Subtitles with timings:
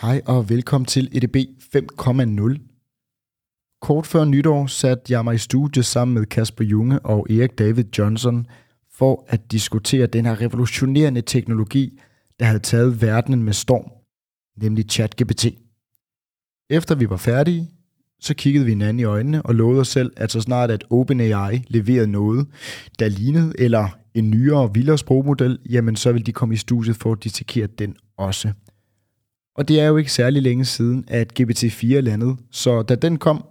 [0.00, 2.58] Hej og velkommen til EDB 5.0.
[3.82, 7.84] Kort før nytår satte jeg mig i studiet sammen med Kasper Junge og Erik David
[7.98, 8.46] Johnson
[8.92, 12.00] for at diskutere den her revolutionerende teknologi,
[12.38, 13.90] der havde taget verdenen med storm,
[14.62, 15.46] nemlig ChatGPT.
[16.70, 17.70] Efter vi var færdige,
[18.20, 21.64] så kiggede vi hinanden i øjnene og lovede os selv, at så snart at OpenAI
[21.68, 22.46] leverede noget,
[22.98, 26.96] der lignede, eller en nyere og vildere sprogmodel, jamen så ville de komme i studiet
[26.96, 28.52] for at dissekere den også.
[29.60, 33.44] Og det er jo ikke særlig længe siden, at GPT-4 landede, så da den kom,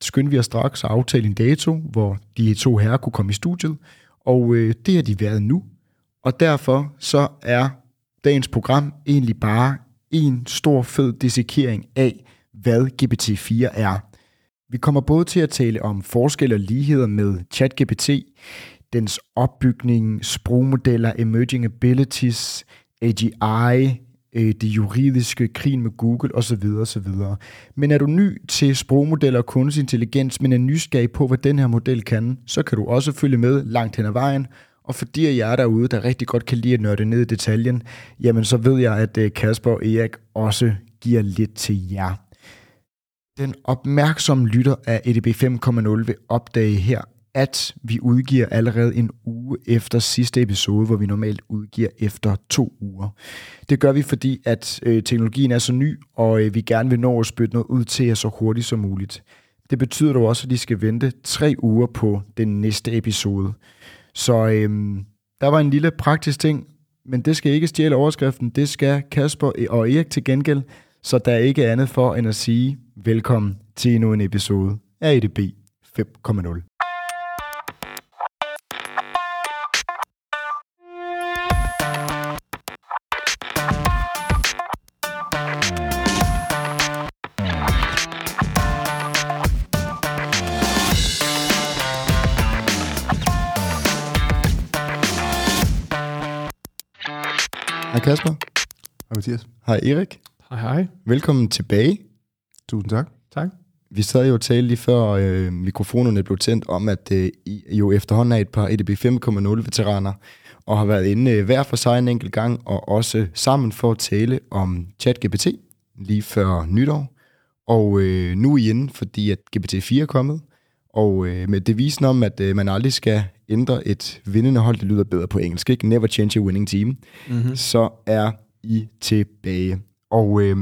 [0.00, 3.32] skyndte vi os straks at aftale en dato, hvor de to herrer kunne komme i
[3.32, 3.76] studiet,
[4.20, 5.62] og øh, det har de været nu.
[6.24, 7.68] Og derfor så er
[8.24, 9.76] dagens program egentlig bare
[10.10, 13.98] en stor fed dissekering af, hvad GPT-4 er.
[14.72, 18.10] Vi kommer både til at tale om forskelle og ligheder med ChatGPT,
[18.92, 22.64] dens opbygning, sprogmodeller, emerging abilities,
[23.02, 24.00] AGI,
[24.36, 26.64] øh, det juridiske, krigen med Google osv.
[26.80, 27.06] osv.
[27.74, 31.58] Men er du ny til sprogmodeller og kunstig intelligens, men er nysgerrig på, hvad den
[31.58, 34.46] her model kan, så kan du også følge med langt hen ad vejen.
[34.84, 37.82] Og fordi de jer derude, der rigtig godt kan lide at nørde ned i detaljen,
[38.20, 42.14] jamen så ved jeg, at øh, Kasper og Erik også giver lidt til jer.
[43.38, 47.00] Den opmærksomme lytter af EDB 5.0 vil opdage her,
[47.36, 52.72] at vi udgiver allerede en uge efter sidste episode, hvor vi normalt udgiver efter to
[52.80, 53.08] uger.
[53.68, 57.00] Det gør vi, fordi at øh, teknologien er så ny, og øh, vi gerne vil
[57.00, 59.22] nå at spytte noget ud til jer så hurtigt som muligt.
[59.70, 63.52] Det betyder dog også, at de skal vente tre uger på den næste episode.
[64.14, 64.70] Så øh,
[65.40, 66.66] der var en lille praktisk ting,
[67.06, 68.50] men det skal ikke stjæle overskriften.
[68.50, 70.62] Det skal Kasper og Erik til gengæld,
[71.02, 75.14] så der er ikke andet for end at sige velkommen til endnu en episode af
[75.14, 75.38] EDB
[75.98, 76.75] 5.0.
[97.96, 98.30] Hej Kasper.
[98.30, 99.46] Hej Mathias.
[99.66, 100.20] Hej Erik.
[100.50, 100.86] Hej hej.
[101.06, 101.98] Velkommen tilbage.
[102.68, 103.08] Tusind tak.
[103.34, 103.48] Tak.
[103.90, 107.76] Vi sad jo og talte lige før øh, mikrofonerne blev tændt om, at øh, I
[107.76, 110.12] jo efterhånden er et par EDB 5.0-veteraner,
[110.66, 113.90] og har været inde øh, hver for sig en enkelt gang, og også sammen for
[113.90, 115.46] at tale om ChatGPT
[115.98, 117.16] lige før nytår.
[117.66, 120.40] Og øh, nu er I inde, fordi at GPT-4 er kommet,
[120.96, 124.84] og øh, med devisen om, at øh, man aldrig skal ændre et vindende hold, det
[124.84, 125.88] lyder bedre på engelsk, ikke?
[125.88, 126.96] Never change a winning team.
[127.28, 127.56] Mm-hmm.
[127.56, 128.30] Så er
[128.62, 129.78] I tilbage.
[130.10, 130.56] Og øh,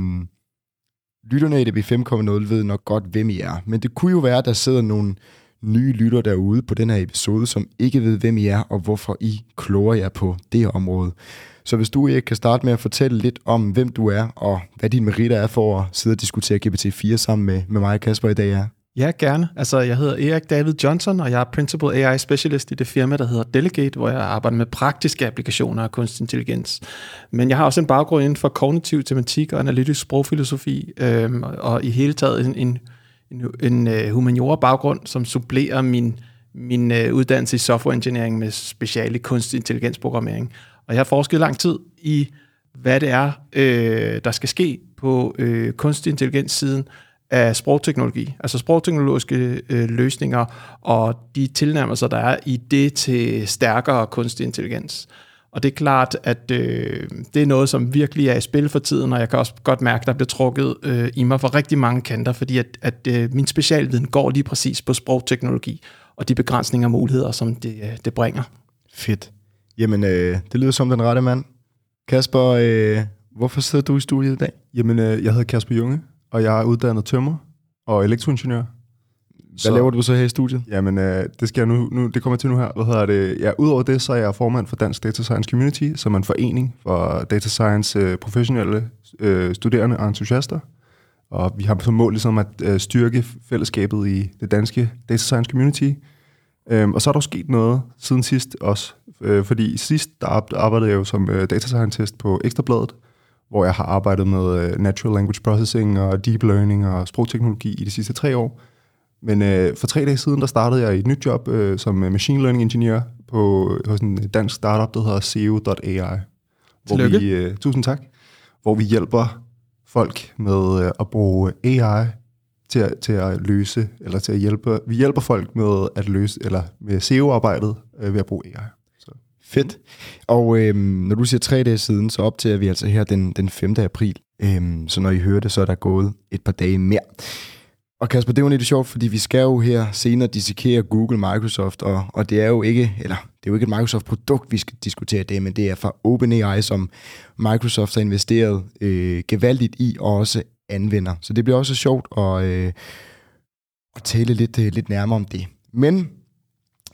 [1.31, 3.62] lytterne i DB 5.0 ved nok godt, hvem I er.
[3.67, 5.15] Men det kunne jo være, at der sidder nogle
[5.62, 9.16] nye lytter derude på den her episode, som ikke ved, hvem I er, og hvorfor
[9.21, 11.12] I kloger jer på det her område.
[11.65, 14.61] Så hvis du ikke kan starte med at fortælle lidt om, hvem du er, og
[14.77, 18.01] hvad din meritter er for at sidde og diskutere GPT-4 sammen med, med mig og
[18.01, 18.66] Kasper i dag er.
[18.97, 19.49] Ja, gerne.
[19.56, 23.16] Altså, jeg hedder Erik David Johnson, og jeg er Principal AI Specialist i det firma,
[23.16, 26.81] der hedder Delegate, hvor jeg arbejder med praktiske applikationer af kunstig intelligens.
[27.31, 31.84] Men jeg har også en baggrund inden for kognitiv tematik og analytisk sprogfilosofi, øhm, og
[31.84, 32.78] i hele taget en, en,
[33.31, 36.19] en, en uh, humaniora baggrund, som supplerer min,
[36.54, 40.53] min uh, uddannelse i software engineering med speciale kunstig intelligensprogrammering.
[40.88, 42.28] Og jeg har forsket lang tid i,
[42.75, 46.88] hvad det er, øh, der skal ske på øh, kunstig intelligens siden,
[47.34, 50.45] af sprogteknologi, altså sprogteknologiske øh, løsninger
[50.83, 55.09] og de tilnærmelser, der er i det til stærkere kunstig intelligens.
[55.53, 58.78] Og det er klart, at øh, det er noget, som virkelig er i spil for
[58.78, 61.55] tiden, og jeg kan også godt mærke, at der bliver trukket øh, i mig for
[61.55, 65.83] rigtig mange kanter, fordi at, at øh, min specialviden går lige præcis på sprogteknologi
[66.16, 68.43] og de begrænsninger og muligheder, som det, øh, det bringer.
[68.95, 69.31] Fedt.
[69.78, 71.45] Jamen, øh, det lyder som den rette mand.
[72.09, 72.99] Kasper, øh,
[73.37, 74.53] hvorfor sidder du i studiet i dag?
[74.75, 76.01] Jamen, øh, jeg hedder Kasper Junge,
[76.34, 77.37] og jeg er uddannet tømmer
[77.87, 78.62] og elektroingeniør.
[78.62, 80.62] Hvad så, laver du så her i studiet?
[80.69, 82.72] Jamen, øh, det skal jeg nu, nu, det kommer til nu her.
[82.75, 83.41] Hvad hedder det?
[83.41, 86.25] Ja, udover det, så er jeg formand for Dansk Data Science Community, som er en
[86.25, 88.91] forening for data science øh, professionelle
[89.21, 90.59] øh, studerende og entusiaster.
[91.31, 95.51] Og vi har som mål ligesom at øh, styrke fællesskabet i det danske data science
[95.51, 95.91] community.
[96.71, 100.27] Øhm, og så er der sket noget siden sidst også, øh, fordi sidst der
[100.57, 102.95] arbejdede jeg jo som øh, data scientist på Ekstrabladet,
[103.48, 107.84] hvor jeg har arbejdet med uh, natural language processing og deep learning og sprogteknologi i
[107.84, 108.60] de sidste tre år.
[109.22, 112.42] Men uh, for tre dage siden, der startede jeg et nyt job uh, som machine
[112.42, 116.18] learning engineer på, hos en dansk startup, der hedder SEO.ai.
[116.84, 118.02] Hvor vi, uh, tusind tak.
[118.62, 119.42] Hvor vi hjælper
[119.86, 122.06] folk med uh, at bruge AI
[122.68, 126.41] til at, til at løse, eller til at hjælpe, vi hjælper folk med at løse,
[126.44, 128.64] eller med SEO-arbejdet uh, ved at bruge AI.
[129.54, 129.78] Fedt.
[130.27, 133.48] Og øhm, når du siger tre dage siden, så optager vi altså her den, den
[133.48, 133.74] 5.
[133.78, 134.16] april.
[134.42, 137.01] Øhm, så når I hører det, så er der gået et par dage mere.
[138.01, 141.18] Og Kasper, det er jo lidt sjovt, fordi vi skal jo her senere dissekere Google,
[141.18, 144.59] Microsoft, og, og det er jo ikke, eller det er jo ikke et Microsoft-produkt, vi
[144.59, 146.91] skal diskutere det, men det er fra OpenAI, som
[147.39, 151.15] Microsoft har investeret øh, gevaldigt i og også anvender.
[151.21, 152.72] Så det bliver også sjovt at, øh,
[153.97, 155.47] at tale lidt, øh, lidt nærmere om det.
[155.72, 156.10] Men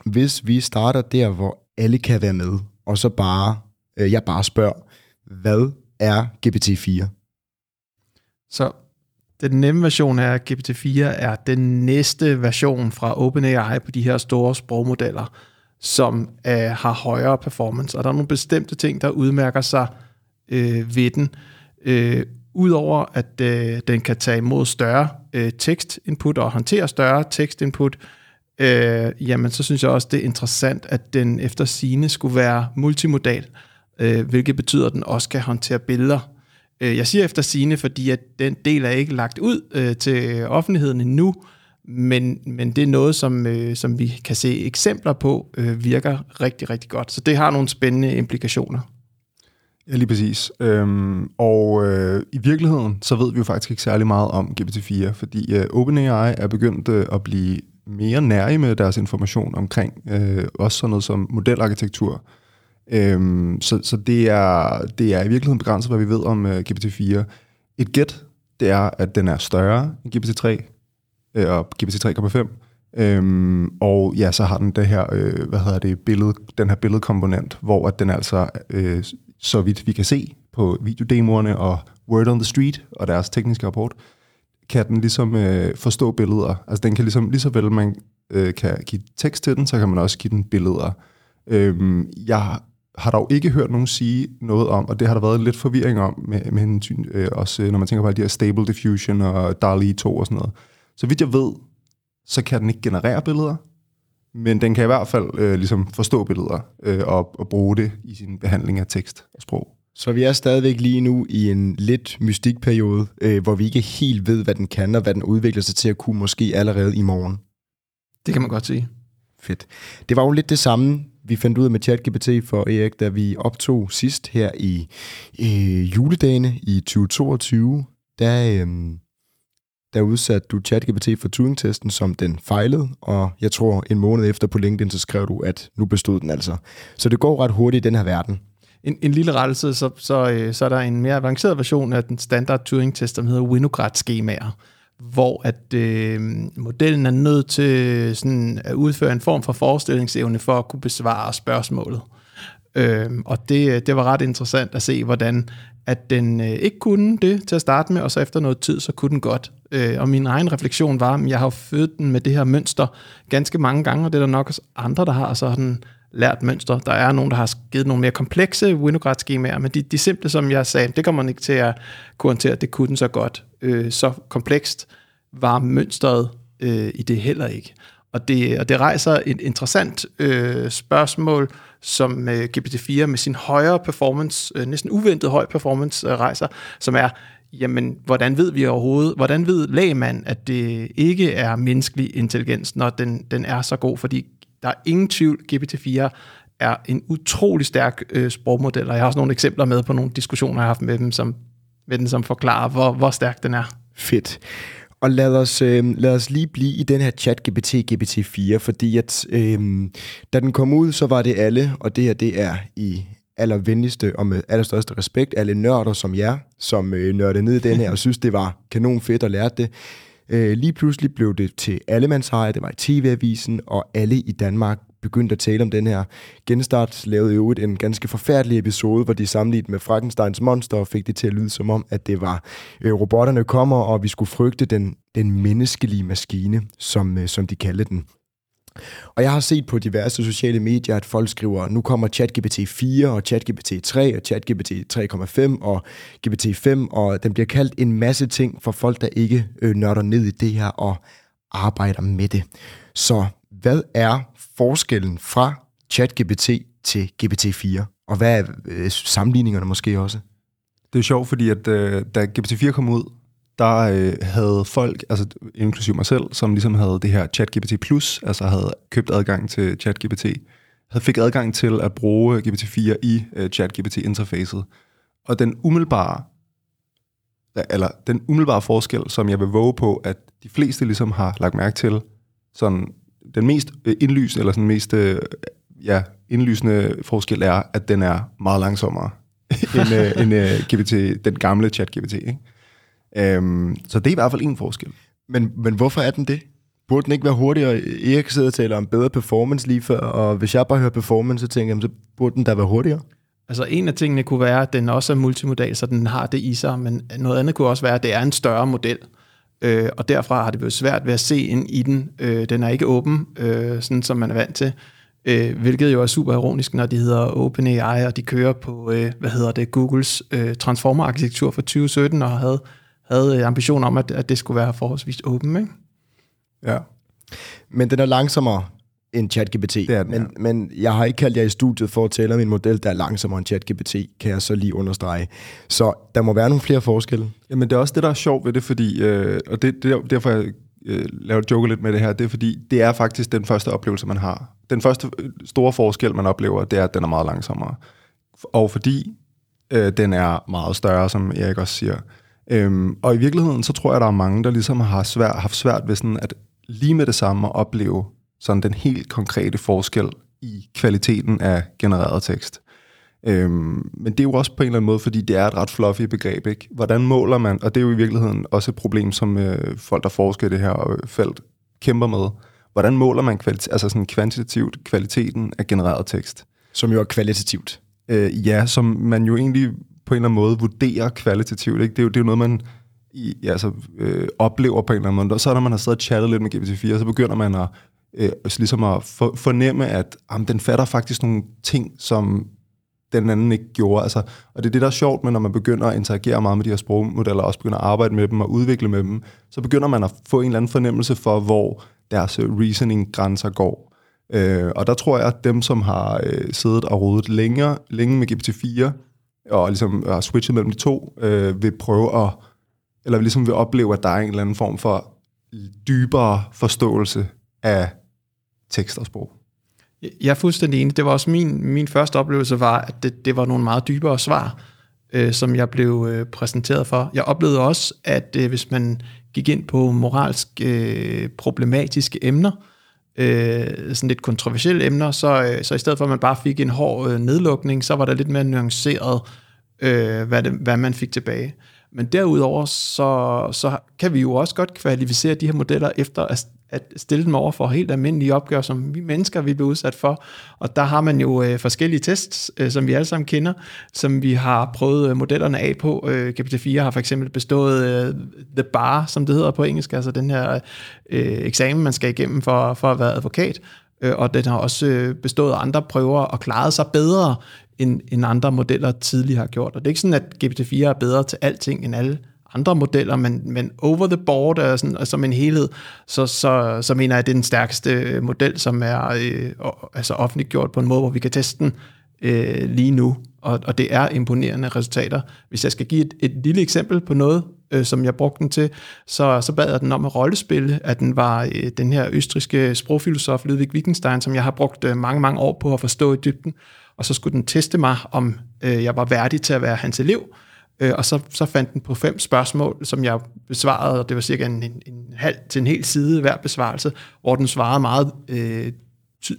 [0.05, 3.59] hvis vi starter der, hvor alle kan være med, og så bare,
[3.99, 4.73] øh, jeg bare spørger,
[5.41, 7.07] hvad er GPT-4?
[8.49, 8.71] Så
[9.41, 14.55] den nemme version af GPT-4 er den næste version fra OpenAI på de her store
[14.55, 15.33] sprogmodeller,
[15.79, 17.97] som øh, har højere performance.
[17.97, 19.87] Og der er nogle bestemte ting, der udmærker sig
[20.49, 21.29] øh, ved den.
[21.85, 27.97] Øh, Udover at øh, den kan tage imod større øh, tekstinput og håndtere større tekstinput,
[28.01, 28.07] øh,
[28.61, 32.67] Øh, jamen så synes jeg også, det er interessant, at den efter sine skulle være
[32.75, 33.45] multimodal,
[33.99, 36.19] øh, hvilket betyder, at den også kan håndtere billeder.
[36.81, 40.45] Øh, jeg siger efter sine, fordi at den del er ikke lagt ud øh, til
[40.47, 41.35] offentligheden endnu,
[41.87, 46.41] men, men det er noget, som, øh, som vi kan se eksempler på øh, virker
[46.41, 47.11] rigtig, rigtig godt.
[47.11, 48.79] Så det har nogle spændende implikationer.
[49.87, 50.51] Ja, lige præcis.
[50.59, 55.11] Øhm, og øh, i virkeligheden, så ved vi jo faktisk ikke særlig meget om GPT-4,
[55.11, 60.47] fordi øh, OpenAI er begyndt øh, at blive mere nære med deres information omkring øh,
[60.53, 62.23] også sådan noget som modelarkitektur.
[62.91, 66.63] Øhm, så så det, er, det er i virkeligheden begrænset, hvad vi ved om øh,
[66.69, 67.23] GPT-4.
[67.77, 68.25] Et gæt,
[68.59, 70.47] det er, at den er større end GPT-3
[71.35, 72.47] øh, og GPT 3,5.
[72.97, 76.75] Øhm, og ja, så har den det her, øh, hvad hedder det, billede, den her
[76.75, 79.03] billedkomponent, hvor at den altså, øh,
[79.39, 81.79] så vidt vi kan se på videodemoerne og
[82.09, 83.93] Word on the Street og deres tekniske rapport,
[84.71, 86.55] kan den ligesom øh, forstå billeder.
[86.67, 87.95] Altså den kan ligesom, lige så vel man
[88.29, 90.91] øh, kan give tekst til den, så kan man også give den billeder.
[91.47, 92.59] Øhm, jeg
[92.97, 95.99] har dog ikke hørt nogen sige noget om, og det har der været lidt forvirring
[95.99, 98.65] om, med, med en, øh, også øh, når man tænker på alle de her Stable
[98.65, 100.51] Diffusion og DALI 2 og sådan noget.
[100.97, 101.53] Så vidt jeg ved,
[102.25, 103.55] så kan den ikke generere billeder,
[104.33, 107.91] men den kan i hvert fald øh, ligesom forstå billeder øh, og, og bruge det
[108.03, 109.67] i sin behandling af tekst og sprog.
[109.95, 114.27] Så vi er stadigvæk lige nu i en lidt mystikperiode, øh, hvor vi ikke helt
[114.27, 117.01] ved, hvad den kan, og hvad den udvikler sig til at kunne måske allerede i
[117.01, 117.39] morgen.
[118.25, 118.87] Det kan man godt sige.
[119.41, 119.67] Fedt.
[120.09, 123.09] Det var jo lidt det samme, vi fandt ud af med ChatGPT for Erik, da
[123.09, 124.87] vi optog sidst her i
[125.39, 127.85] øh, juledagene i 2022.
[128.19, 128.67] Der, øh,
[129.93, 134.47] der udsatte du ChatGPT for Turing-testen, som den fejlede, og jeg tror en måned efter
[134.47, 136.57] på LinkedIn, så skrev du, at nu bestod den altså.
[136.97, 138.39] Så det går ret hurtigt i den her verden.
[138.83, 142.03] En, en lille rettelse, så, så, øh, så er der en mere avanceret version af
[142.03, 144.57] den standard Turing-test, som hedder Winograd-skemaer,
[144.99, 146.21] hvor at øh,
[146.57, 151.33] modellen er nødt til sådan, at udføre en form for forestillingsevne for at kunne besvare
[151.33, 152.01] spørgsmålet.
[152.75, 155.49] Øh, og det, øh, det var ret interessant at se, hvordan
[155.85, 158.79] at den øh, ikke kunne det til at starte med, og så efter noget tid,
[158.79, 159.51] så kunne den godt.
[159.71, 162.87] Øh, og min egen refleksion var, at jeg har født den med det her mønster
[163.29, 165.55] ganske mange gange, og det er der nok også andre, der har, og så har
[165.55, 166.79] den lært mønster.
[166.79, 170.51] Der er nogen, der har givet nogle mere komplekse Winograd-skemaer, men de, de simple, som
[170.51, 171.77] jeg sagde, det kommer man ikke til at
[172.17, 173.43] kunne håndtere, det kunne den så godt.
[173.61, 174.87] Øh, så komplekst
[175.33, 176.29] var mønstret
[176.59, 177.73] øh, i det heller ikke.
[178.13, 181.49] Og det, og det rejser et interessant øh, spørgsmål,
[181.81, 186.47] som øh, GPT-4 med sin højere performance, øh, næsten uventet høj performance, øh, rejser,
[186.79, 187.09] som er,
[187.53, 192.89] jamen, hvordan ved vi overhovedet, hvordan ved lægemand, at det ikke er menneskelig intelligens, når
[192.89, 193.97] den, den er så god?
[193.97, 194.25] Fordi
[194.63, 196.09] der er ingen tvivl, GPT-4
[196.59, 200.11] er en utrolig stærk øh, sprogmodel, og jeg har også nogle eksempler med på nogle
[200.15, 201.35] diskussioner, jeg har haft med dem, som,
[201.87, 203.63] med den, som forklarer, hvor, hvor stærk den er.
[203.95, 204.39] Fedt.
[205.01, 208.97] Og lad os, øh, lad os lige blive i den her chat GPT GPT-4, fordi
[208.97, 209.59] at, øh,
[210.33, 213.05] da den kom ud, så var det alle, og det her det er i
[213.37, 217.77] allervenligste og med allerstørste respekt, alle nørder som jer, som øh, nørdede ned i den
[217.77, 219.69] her og synes, det var kanon fedt at lære det.
[220.31, 224.79] Øh, lige pludselig blev det til allemandseje, det var i TV-avisen, og alle i Danmark
[225.01, 226.03] begyndte at tale om den her.
[226.45, 231.07] Genstart lavede jo en ganske forfærdelig episode, hvor de sammenlignede med Frankensteins monster og fik
[231.07, 232.43] det til at lyde som om, at det var
[232.81, 237.55] øh, robotterne kommer, og vi skulle frygte den, den menneskelige maskine, som, øh, som de
[237.55, 238.05] kaldte den.
[239.15, 243.07] Og jeg har set på diverse sociale medier, at folk skriver, nu kommer ChatGPT 4
[243.07, 245.83] og ChatGPT 3 og ChatGPT 3,5 og
[246.27, 250.01] GPT 5, og den bliver kaldt en masse ting for folk, der ikke øh, nørder
[250.01, 250.95] ned i det her og
[251.51, 252.43] arbejder med det.
[252.95, 254.19] Så hvad er
[254.57, 255.53] forskellen fra
[255.89, 256.49] ChatGPT
[256.83, 258.03] til GPT-4?
[258.07, 260.19] Og hvad er øh, sammenligningerne måske også?
[260.93, 263.03] Det er sjovt, fordi at, øh, da GPT-4 kom ud,
[263.59, 268.23] der øh, havde folk, altså inklusive mig selv, som ligesom havde det her ChatGPT Plus,
[268.23, 270.25] altså havde købt adgang til ChatGPT,
[270.91, 274.63] havde fik adgang til at bruge GPT-4 i øh, ChatGPT-interfacet.
[275.27, 276.23] Og den umiddelbare,
[277.69, 281.55] eller den umiddelbare forskel, som jeg vil våge på, at de fleste ligesom har lagt
[281.55, 282.01] mærke til,
[282.53, 282.87] sådan
[283.35, 285.19] den mest øh, indlysende, eller sådan mest øh,
[285.83, 289.09] ja, indlysende forskel er, at den er meget langsommere
[289.75, 292.13] end, øh, end øh, GPT, den gamle ChatGPT.
[292.13, 292.37] Ikke?
[293.19, 294.89] Um, så det er i hvert fald en forskel.
[295.29, 296.41] Men, men hvorfor er den det?
[296.87, 297.81] Burde den ikke være hurtigere?
[298.05, 301.41] Erik sidder og taler om bedre performance lige før, og hvis jeg bare hører performance,
[301.41, 302.99] så tænker jeg, så burde den da være hurtigere.
[303.49, 306.37] Altså en af tingene kunne være, at den også er multimodal, så den har det
[306.37, 308.97] i sig, men noget andet kunne også være, at det er en større model.
[309.61, 312.09] Øh, og derfra har det været svært ved at se ind i den.
[312.19, 314.73] Øh, den er ikke åben, øh, sådan som man er vant til.
[315.25, 319.11] Øh, hvilket jo er super ironisk, når de hedder OpenAI, og de kører på, øh,
[319.19, 322.61] hvad hedder det, Googles øh, transformer-arkitektur fra 2017, og havde,
[323.11, 325.69] havde ambition om, at, at det skulle være forholdsvis åben, ikke?
[326.63, 326.77] Ja.
[327.69, 328.63] Men den er langsommere
[329.13, 329.73] end ChatGPT.
[329.73, 330.27] Det er den, men, ja.
[330.39, 332.89] men jeg har ikke kaldt jer i studiet for at tale om en model, der
[332.89, 335.27] er langsommere end ChatGPT, kan jeg så lige understrege.
[335.69, 337.31] Så der må være nogle flere forskelle.
[337.49, 339.91] Jamen det er også det, der er sjovt ved det, fordi, øh, og det, det
[339.91, 340.45] er derfor jeg
[340.85, 343.71] øh, laver joke lidt med det her, det er fordi, det er faktisk den første
[343.71, 344.55] oplevelse, man har.
[344.69, 347.75] Den første øh, store forskel, man oplever, det er, at den er meget langsommere.
[348.43, 349.13] Og fordi
[349.71, 351.97] øh, den er meget større, som Erik også siger.
[352.51, 355.55] Øhm, og i virkeligheden, så tror jeg, der er mange, der ligesom har svært, haft
[355.55, 356.33] svært ved sådan at
[356.67, 358.05] lige med det samme at opleve
[358.39, 360.09] sådan den helt konkrete forskel
[360.41, 362.61] i kvaliteten af genereret tekst.
[363.27, 365.53] Øhm, men det er jo også på en eller anden måde, fordi det er et
[365.53, 366.47] ret fluffy begreb.
[366.47, 366.67] Ikke?
[366.71, 370.03] Hvordan måler man, og det er jo i virkeligheden også et problem, som øh, folk,
[370.03, 371.41] der forsker i det her øh, felt,
[371.81, 372.29] kæmper med.
[372.73, 376.45] Hvordan måler man kvalit- altså sådan kvantitativt kvaliteten af genereret tekst?
[376.73, 377.81] Som jo er kvalitativt.
[378.09, 379.71] Øh, ja, som man jo egentlig
[380.11, 381.81] på en eller anden måde vurderer kvalitativt.
[381.81, 381.93] Ikke?
[381.93, 382.61] Det, er jo, det er jo noget, man
[383.13, 385.33] i, altså, øh, oplever på en eller anden måde.
[385.33, 387.67] Og så når man har siddet og chattet lidt med GPT-4, så begynder man at,
[388.17, 392.47] øh, altså ligesom at for, fornemme, at jamen, den fatter faktisk nogle ting, som
[393.13, 394.03] den anden ikke gjorde.
[394.03, 394.19] Altså,
[394.53, 396.65] og det er det, der er sjovt men når man begynder at interagere meget med
[396.65, 399.61] de her sprogmodeller, og også begynder at arbejde med dem og udvikle med dem, så
[399.61, 403.95] begynder man at få en eller anden fornemmelse for, hvor deres øh, reasoning-grænser går.
[404.33, 408.17] Øh, og der tror jeg, at dem, som har øh, siddet og rodet længere, længe
[408.17, 408.91] med GPT-4,
[409.51, 412.29] og ligesom har switchet mellem de to, øh, vil prøve at,
[413.05, 415.13] eller ligesom vil opleve, at der er en eller anden form for
[415.87, 417.27] dybere forståelse
[417.63, 417.89] af
[418.69, 419.31] tekst og sprog.
[420.21, 420.97] Jeg er fuldstændig enig.
[420.97, 424.19] Det var også min, min første oplevelse, var, at det, det var nogle meget dybere
[424.19, 424.57] svar,
[425.13, 427.11] øh, som jeg blev øh, præsenteret for.
[427.13, 429.01] Jeg oplevede også, at øh, hvis man
[429.33, 432.51] gik ind på moralsk øh, problematiske emner,
[433.17, 436.59] øh, sådan lidt kontroversielle emner, så, øh, så i stedet for at man bare fik
[436.59, 439.21] en hård øh, nedlukning, så var der lidt mere nuanceret,
[439.81, 441.55] øh, hvad, det, hvad man fik tilbage.
[441.93, 446.45] Men derudover, så, så kan vi jo også godt kvalificere de her modeller efter at,
[446.69, 450.23] at stille dem over for helt almindelige opgaver, som vi mennesker vi bliver udsat for.
[450.59, 453.53] Og der har man jo øh, forskellige tests, øh, som vi alle sammen kender,
[453.93, 456.07] som vi har prøvet øh, modellerne af på.
[456.09, 458.15] Øh, GPT-4 har for eksempel bestået øh,
[458.55, 460.59] The Bar, som det hedder på engelsk, altså den her
[461.09, 463.59] øh, eksamen, man skal igennem for, for at være advokat.
[464.01, 467.35] Øh, og den har også øh, bestået andre prøver og klaret sig bedre
[467.81, 469.75] end, end andre modeller tidligere har gjort.
[469.75, 472.17] Og det er ikke sådan, at GPT-4 er bedre til alting end alle
[472.53, 475.69] andre modeller, men, men over the board, er sådan, og som en helhed,
[476.07, 479.51] så, så, så mener jeg, at det er den stærkeste model, som er øh,
[479.93, 481.73] altså offentliggjort på en måde, hvor vi kan teste den
[482.21, 483.17] øh, lige nu.
[483.41, 485.21] Og, og det er imponerende resultater.
[485.49, 488.49] Hvis jeg skal give et, et lille eksempel på noget, øh, som jeg brugte den
[488.49, 488.69] til,
[489.07, 492.75] så, så bad jeg den om at rollespille, at den var øh, den her østriske
[492.75, 496.17] sprogfilosof Ludwig Wittgenstein, som jeg har brugt øh, mange, mange år på at forstå i
[496.25, 496.53] dybden
[497.01, 499.99] og så skulle den teste mig, om øh, jeg var værdig til at være hans
[499.99, 500.23] elev.
[500.79, 504.21] Øh, og så, så fandt den på fem spørgsmål, som jeg besvarede, og det var
[504.21, 506.91] cirka en, en, en halv til en hel side hver besvarelse,
[507.21, 508.71] hvor den svarede meget øh,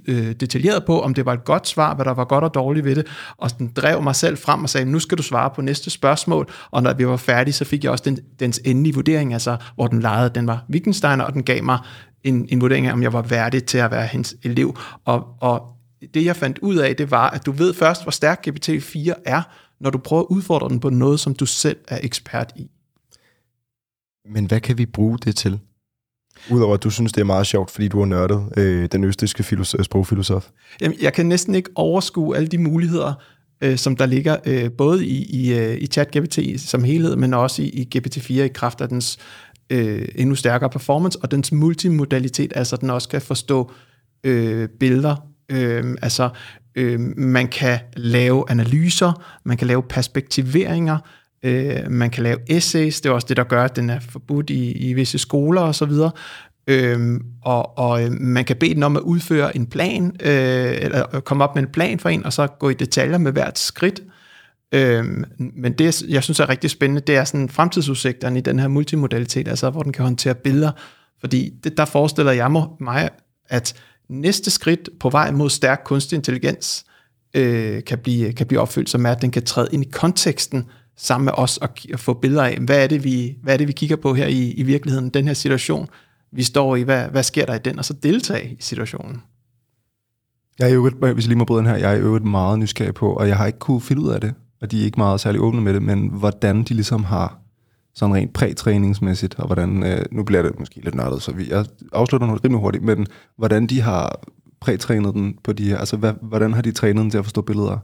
[0.08, 2.84] øh, detaljeret på, om det var et godt svar, hvad der var godt og dårligt
[2.84, 5.62] ved det, og den drev mig selv frem og sagde, nu skal du svare på
[5.62, 9.32] næste spørgsmål, og når vi var færdige, så fik jeg også den, dens endelige vurdering,
[9.32, 11.78] altså hvor den legede, den var Wittgensteiner, og den gav mig
[12.24, 15.71] en, en vurdering af, om jeg var værdig til at være hans elev, og, og
[16.14, 19.42] det jeg fandt ud af, det var, at du ved først, hvor stærk GPT-4 er,
[19.80, 22.70] når du prøver at udfordre den på noget, som du selv er ekspert i.
[24.28, 25.60] Men hvad kan vi bruge det til?
[26.50, 29.42] Udover at du synes, det er meget sjovt, fordi du har nørdet øh, den østiske
[29.42, 30.48] filosof, sprogfilosof.
[30.80, 33.14] Jamen, jeg kan næsten ikke overskue alle de muligheder,
[33.60, 37.62] øh, som der ligger øh, både i, i, øh, i ChatGPT som helhed, men også
[37.62, 39.18] i, i GPT-4 i kraft af dens
[39.70, 43.72] øh, endnu stærkere performance og dens multimodalitet, altså den også kan forstå
[44.24, 45.16] øh, billeder,
[45.52, 46.28] Øh, altså,
[46.74, 50.98] øh, man kan lave analyser, man kan lave perspektiveringer,
[51.42, 54.50] øh, man kan lave essays, det er også det, der gør, at den er forbudt
[54.50, 55.92] i, i visse skoler osv.,
[56.66, 61.20] Øhm, og, og øh, man kan bede den om at udføre en plan, øh, eller
[61.20, 64.02] komme op med en plan for en, og så gå i detaljer med hvert skridt.
[64.74, 68.68] Øhm, men det, jeg synes er rigtig spændende, det er sådan fremtidsudsigterne i den her
[68.68, 70.72] multimodalitet, altså hvor den kan håndtere billeder.
[71.20, 73.08] Fordi det, der forestiller jeg mig,
[73.48, 73.74] at
[74.08, 76.84] næste skridt på vej mod stærk kunstig intelligens
[77.34, 80.64] øh, kan, blive, kan blive opfyldt, som er, at den kan træde ind i konteksten
[80.96, 83.68] sammen med os og, og få billeder af, hvad er, det, vi, hvad er det,
[83.68, 85.88] vi kigger på her i, i virkeligheden, den her situation,
[86.32, 89.22] vi står i, hvad, hvad sker der i den, og så deltage i situationen.
[90.58, 92.94] Jeg er jo hvis jeg lige må bryde den her, jeg er jo meget nysgerrig
[92.94, 95.20] på, og jeg har ikke kunne finde ud af det, og de er ikke meget
[95.20, 97.41] særlig åbne med det, men hvordan de ligesom har
[97.94, 101.66] sådan rent prætræningsmæssigt, og hvordan, øh, nu bliver det måske lidt nørdet, så vi, jeg
[101.92, 103.06] afslutter noget rimelig hurtigt, men
[103.36, 104.20] hvordan de har
[104.60, 107.40] prætrænet den på de her, altså hvad, hvordan har de trænet den til at forstå
[107.40, 107.78] billeder?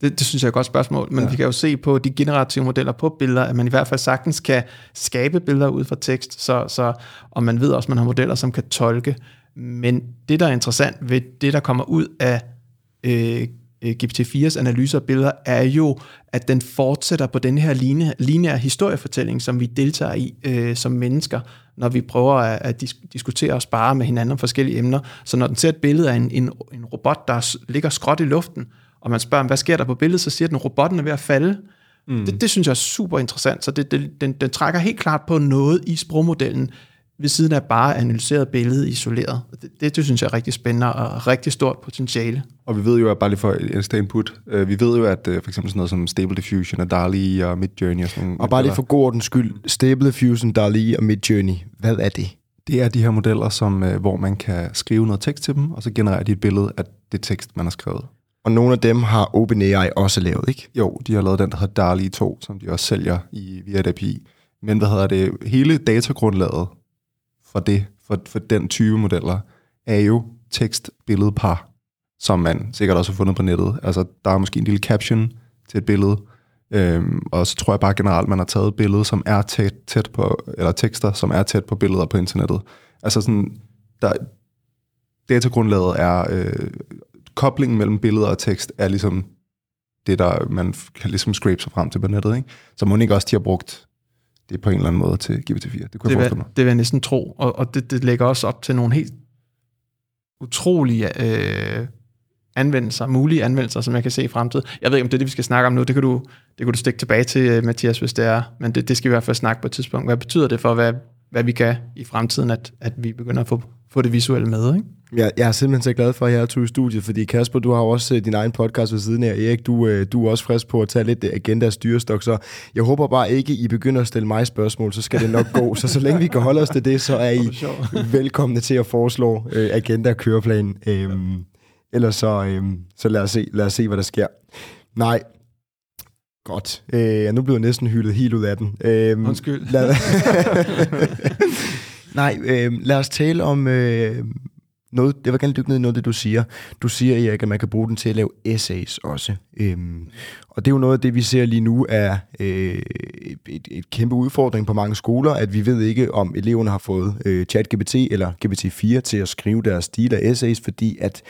[0.00, 1.30] Det, det synes jeg er et godt spørgsmål, men ja.
[1.30, 3.98] vi kan jo se på de generative modeller på billeder, at man i hvert fald
[3.98, 4.62] sagtens kan
[4.94, 6.92] skabe billeder ud fra tekst, så, så,
[7.30, 9.16] og man ved også, at man har modeller, som kan tolke.
[9.56, 12.40] Men det, der er interessant ved det, der kommer ud af
[13.04, 13.48] øh,
[13.84, 19.42] GPT-4's analyser af billeder, er jo, at den fortsætter på den her line, lineære historiefortælling,
[19.42, 21.40] som vi deltager i øh, som mennesker,
[21.76, 25.00] når vi prøver at, at disk- diskutere og spare med hinanden om forskellige emner.
[25.24, 28.24] Så når den ser et billede af en, en, en robot, der ligger skråt i
[28.24, 28.66] luften,
[29.00, 31.12] og man spørger, hvad sker der på billedet, så siger den, at robotten er ved
[31.12, 31.58] at falde.
[32.08, 32.24] Mm.
[32.26, 35.20] Det, det synes jeg er super interessant, så det, det, den, den trækker helt klart
[35.28, 36.70] på noget i sprogmodellen,
[37.18, 39.40] ved siden af bare analyseret billede isoleret.
[39.62, 42.42] Det, det, det synes jeg er rigtig spændende og rigtig stort potentiale.
[42.66, 45.28] Og vi ved jo, at bare lige for et input, øh, vi ved jo, at
[45.28, 48.36] øh, for eksempel sådan noget som Stable Diffusion og DALI og Midjourney og sådan.
[48.40, 52.36] Og bare lige for god ordens skyld, Stable Diffusion, DALI og Midjourney, hvad er det?
[52.66, 55.70] Det er de her modeller, som, øh, hvor man kan skrive noget tekst til dem,
[55.70, 58.04] og så genererer de et billede af det tekst, man har skrevet.
[58.44, 60.68] Og nogle af dem har OpenAI også lavet, ikke?
[60.74, 63.80] Jo, de har lavet den, der hedder DALI 2, som de også sælger i, via
[63.80, 64.26] et API.
[64.62, 65.30] Men hvad hedder det?
[65.46, 66.66] Hele datagrundlaget
[67.56, 69.40] for det, for, for den type modeller,
[69.86, 71.70] er jo tekst-billede-par,
[72.18, 73.80] som man sikkert også har fundet på nettet.
[73.82, 75.32] Altså, der er måske en lille caption
[75.68, 76.16] til et billede,
[76.70, 79.74] øhm, og så tror jeg bare generelt, man har taget billeder, billede, som er tæt,
[79.86, 82.60] tæt på, eller tekster, som er tæt på billeder på internettet.
[83.02, 83.56] Altså sådan,
[84.02, 84.12] der,
[85.28, 86.70] datagrundlaget er, øh,
[87.34, 89.24] koblingen mellem billeder og tekst er ligesom
[90.06, 92.36] det, der man kan ligesom scrape sig frem til på nettet.
[92.36, 92.48] Ikke?
[92.76, 93.86] Så må ikke også, de har brugt
[94.48, 95.58] det på en eller anden måde til GPT-4.
[95.62, 96.46] Det kunne det jeg forestille mig.
[96.56, 99.12] Det vil jeg næsten tro, og, og det, det lægger også op til nogle helt
[100.40, 101.86] utrolige øh,
[102.56, 104.66] anvendelser, mulige anvendelser, som jeg kan se i fremtiden.
[104.82, 105.82] Jeg ved ikke, om det er det, vi skal snakke om nu.
[105.82, 106.22] Det kan du,
[106.58, 108.42] det kan du stikke tilbage til, øh, Mathias, hvis det er.
[108.60, 110.08] Men det, det skal vi i hvert fald snakke på et tidspunkt.
[110.08, 110.92] Hvad betyder det for, hvad,
[111.30, 113.62] hvad vi kan i fremtiden, at, at vi begynder at få,
[113.96, 114.88] få det visuelle med, ikke?
[115.16, 117.58] Ja, jeg er simpelthen så glad for, at jeg er to i studiet, fordi Kasper,
[117.58, 119.28] du har også uh, din egen podcast ved siden af.
[119.28, 122.38] Erik, du, uh, du er også frisk på at tage lidt agenda og styrestok, så
[122.74, 125.74] jeg håber bare ikke, I begynder at stille mig spørgsmål, så skal det nok gå.
[125.74, 127.50] Så så længe vi kan holde os til det, så er I
[128.12, 130.76] velkomne til at foreslå uh, agenda og køreplan.
[130.86, 131.44] Um,
[131.92, 134.26] ellers så, um, så lad, os se, lad os se, hvad der sker.
[134.96, 135.22] Nej,
[136.44, 136.82] Godt.
[136.92, 138.66] Uh, nu blev jeg næsten hyldet helt ud af den.
[138.66, 139.66] Uh, Undskyld.
[139.70, 139.94] Lad,
[142.16, 144.24] nej, øh, lad os tale om, øh,
[144.92, 146.44] noget, jeg vil gerne dykke ned i noget det, du siger.
[146.80, 149.34] Du siger, Erik, at man kan bruge den til at lave essays også.
[149.60, 150.08] Øhm,
[150.48, 152.82] og det er jo noget af det, vi ser lige nu er øh,
[153.48, 157.22] et, et kæmpe udfordring på mange skoler, at vi ved ikke, om eleverne har fået
[157.24, 161.22] øh, ChatGPT eller GPT-4 til at skrive deres stil af essays, fordi at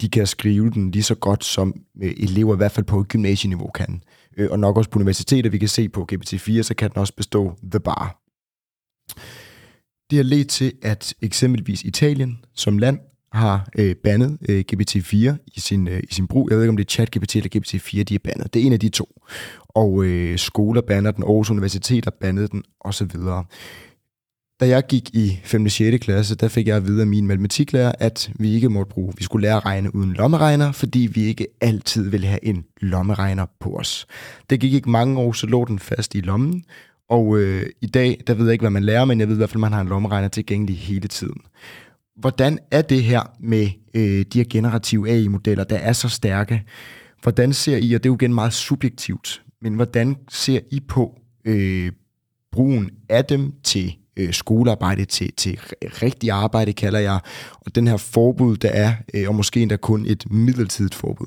[0.00, 3.70] de kan skrive den lige så godt, som øh, elever i hvert fald på gymnasieniveau
[3.74, 4.02] kan.
[4.36, 7.14] Øh, og nok også på universiteter, vi kan se på GPT-4, så kan den også
[7.16, 8.20] bestå the bar.
[10.14, 12.98] Det har ledt til, at eksempelvis Italien som land
[13.32, 15.14] har øh, bandet øh, GPT-4
[15.46, 16.50] i sin, øh, i sin brug.
[16.50, 18.54] Jeg ved ikke, om det er ChatGPT eller GPT-4, de er bandet.
[18.54, 19.22] Det er en af de to.
[19.68, 23.10] Og øh, skoler banner den, Aarhus Universitet har bandet den, osv.
[24.60, 25.64] Da jeg gik i 5.
[25.64, 26.04] og 6.
[26.04, 29.24] klasse, der fik jeg at vide af min matematiklærer, at vi ikke måtte bruge, vi
[29.24, 33.76] skulle lære at regne uden lommeregner, fordi vi ikke altid ville have en lommeregner på
[33.76, 34.06] os.
[34.50, 36.64] Det gik ikke mange år, så lå den fast i lommen,
[37.08, 39.36] og øh, i dag, der ved jeg ikke, hvad man lærer, men jeg ved i
[39.36, 41.40] hvert fald, at man har en lommeregner tilgængelig hele tiden.
[42.16, 46.64] Hvordan er det her med øh, de her generative AI-modeller, der er så stærke?
[47.22, 51.18] Hvordan ser I, og det er jo igen meget subjektivt, men hvordan ser I på
[51.44, 51.92] øh,
[52.52, 57.20] brugen af dem til øh, skolearbejde, til, til rigtig arbejde, kalder jeg,
[57.60, 61.26] og den her forbud, der er, øh, og måske endda kun et midlertidigt forbud?